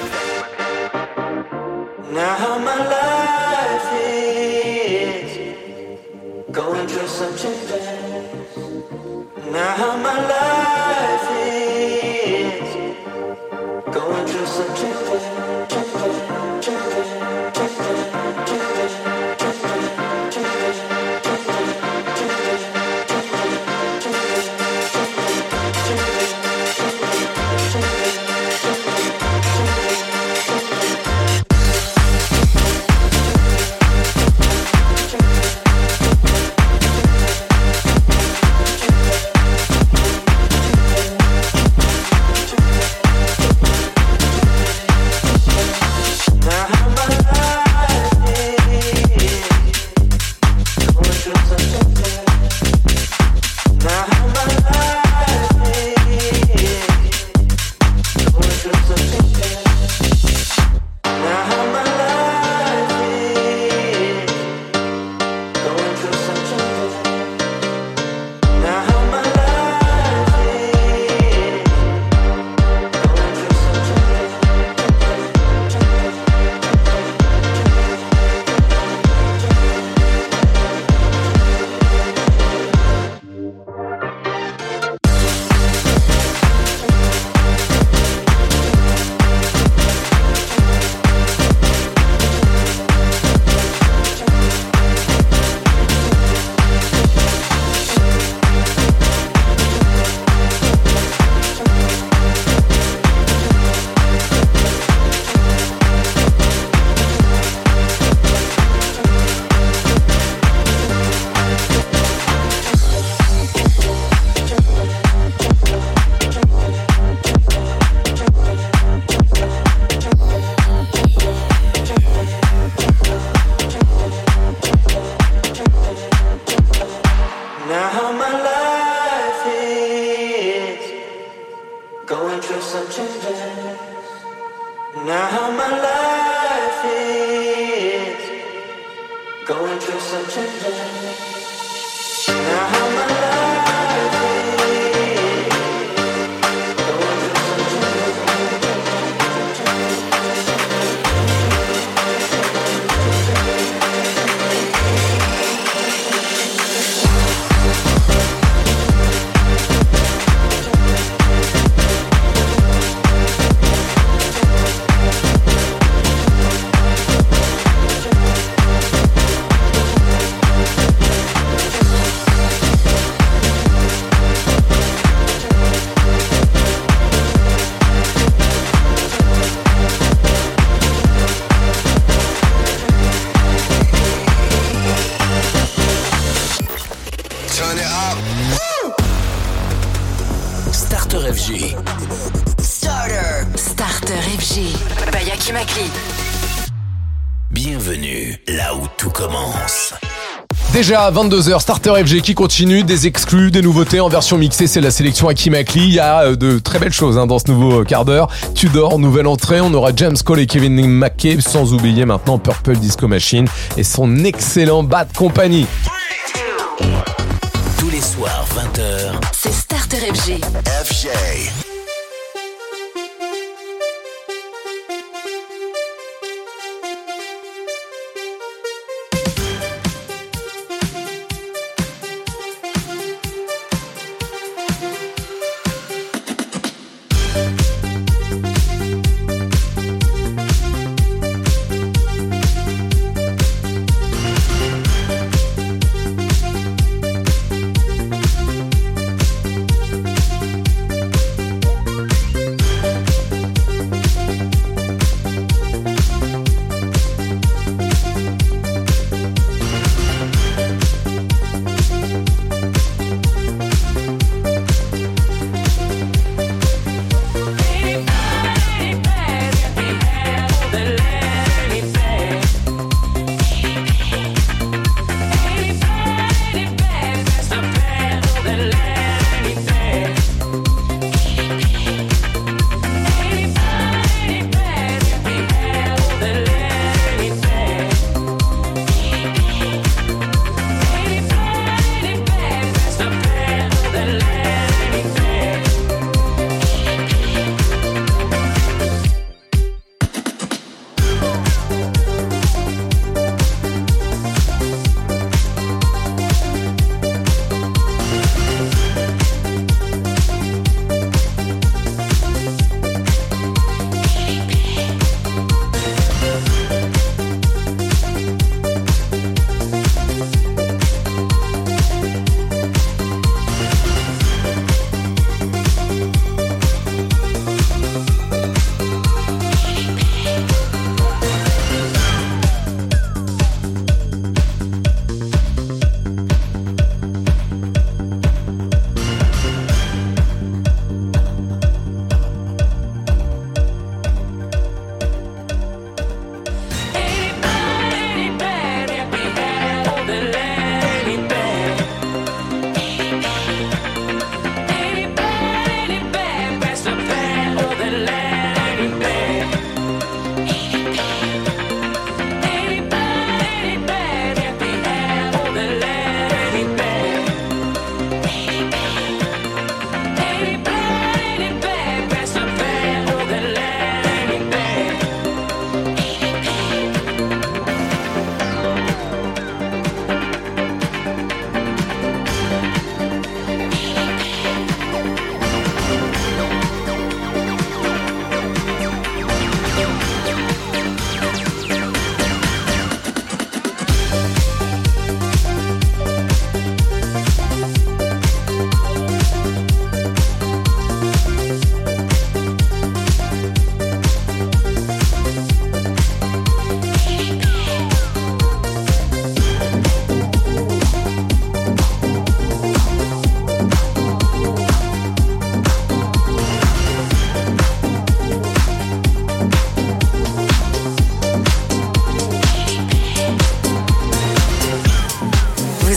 Déjà 200.83 201.13
22h, 201.13 201.61
Starter 201.61 201.93
FG 202.05 202.23
qui 202.23 202.35
continue, 202.35 202.83
des 202.83 203.07
exclus, 203.07 203.53
des 203.53 203.63
nouveautés 203.63 204.01
en 204.01 204.09
version 204.09 204.37
mixée, 204.37 204.67
c'est 204.67 204.81
la 204.81 204.91
sélection 204.91 205.29
Akimakli. 205.29 205.85
Il 205.85 205.95
y 205.95 206.01
a 206.01 206.23
euh, 206.23 206.35
de 206.35 206.59
très 206.59 206.81
belles 206.81 206.93
choses 206.93 207.19
hein, 207.19 207.29
dans 207.29 207.39
ce 207.39 207.49
nouveau 207.53 207.83
euh, 207.83 207.85
quart 207.85 208.05
d'heure. 208.05 208.27
Tudor, 208.57 208.99
nouvelle 208.99 209.29
entrée, 209.29 209.61
on 209.61 209.73
aura 209.75 209.93
James 209.95 210.17
Cole 210.25 210.41
et 210.41 210.47
Kevin 210.47 210.75
McKay, 210.89 211.41
sans 211.41 211.73
oublier 211.73 212.05
maintenant 212.05 212.37
Purple 212.37 212.75
Disco 212.79 213.07
Machine 213.07 213.47
et 213.77 213.85
son 213.85 214.25
excellent 214.25 214.83
Bad 214.83 215.07
Company. 215.17 215.67
Tous 217.79 217.89
les 217.89 218.01
soirs, 218.01 218.45
20h. 218.57 219.13
C'est 219.31 219.53
Starter 219.53 219.99
FG. 219.99 220.41
FG. 220.85 221.61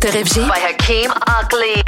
After 0.00 0.16
FG 0.16 0.48
by 0.48 0.60
Hakeem 0.60 1.10
Ugly. 1.26 1.87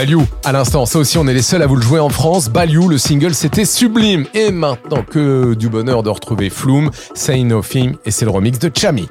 Baliou. 0.00 0.24
À 0.44 0.52
l'instant, 0.52 0.86
ça 0.86 0.98
aussi, 0.98 1.18
on 1.18 1.26
est 1.26 1.34
les 1.34 1.42
seuls 1.42 1.60
à 1.60 1.66
vous 1.66 1.76
le 1.76 1.82
jouer 1.82 2.00
en 2.00 2.08
France. 2.08 2.48
Baliou, 2.48 2.88
le 2.88 2.96
single, 2.96 3.34
c'était 3.34 3.66
sublime. 3.66 4.24
Et 4.32 4.50
maintenant 4.50 5.02
que 5.02 5.52
du 5.52 5.68
bonheur 5.68 6.02
de 6.02 6.08
retrouver 6.08 6.48
Flume, 6.48 6.90
Say 7.12 7.42
Nothing, 7.42 7.96
et 8.06 8.10
c'est 8.10 8.24
le 8.24 8.30
remix 8.30 8.58
de 8.58 8.70
Chami. 8.74 9.10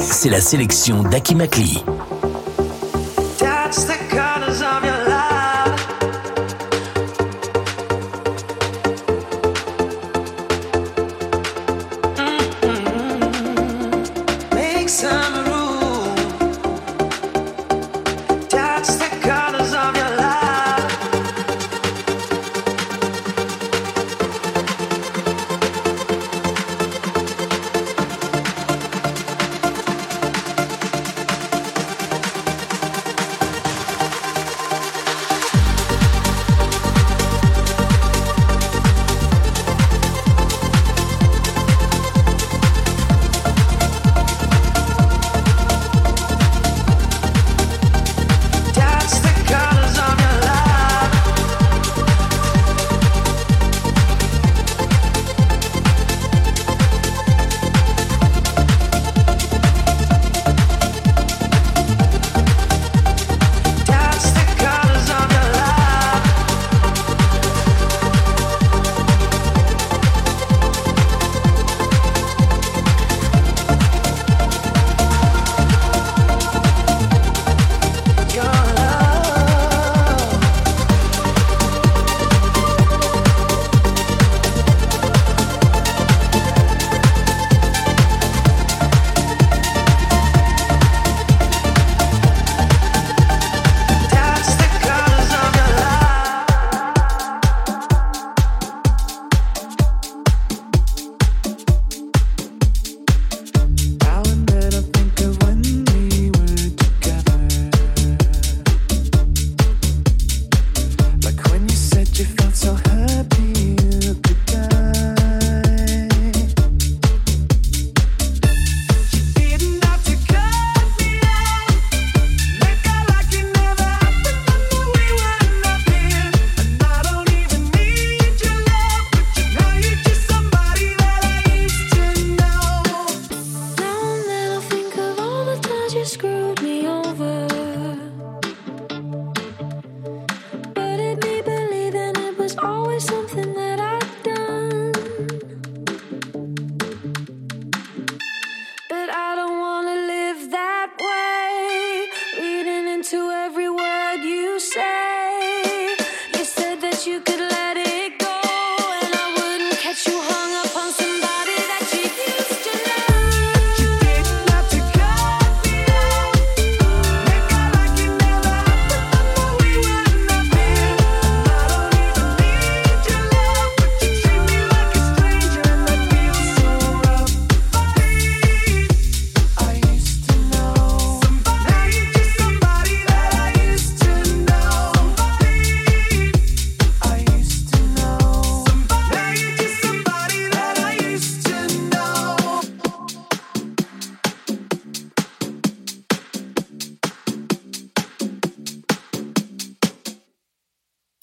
C'est 0.00 0.30
la 0.30 0.40
sélection 0.40 1.04
d'Aki 1.04 1.36
Makli. 1.36 1.84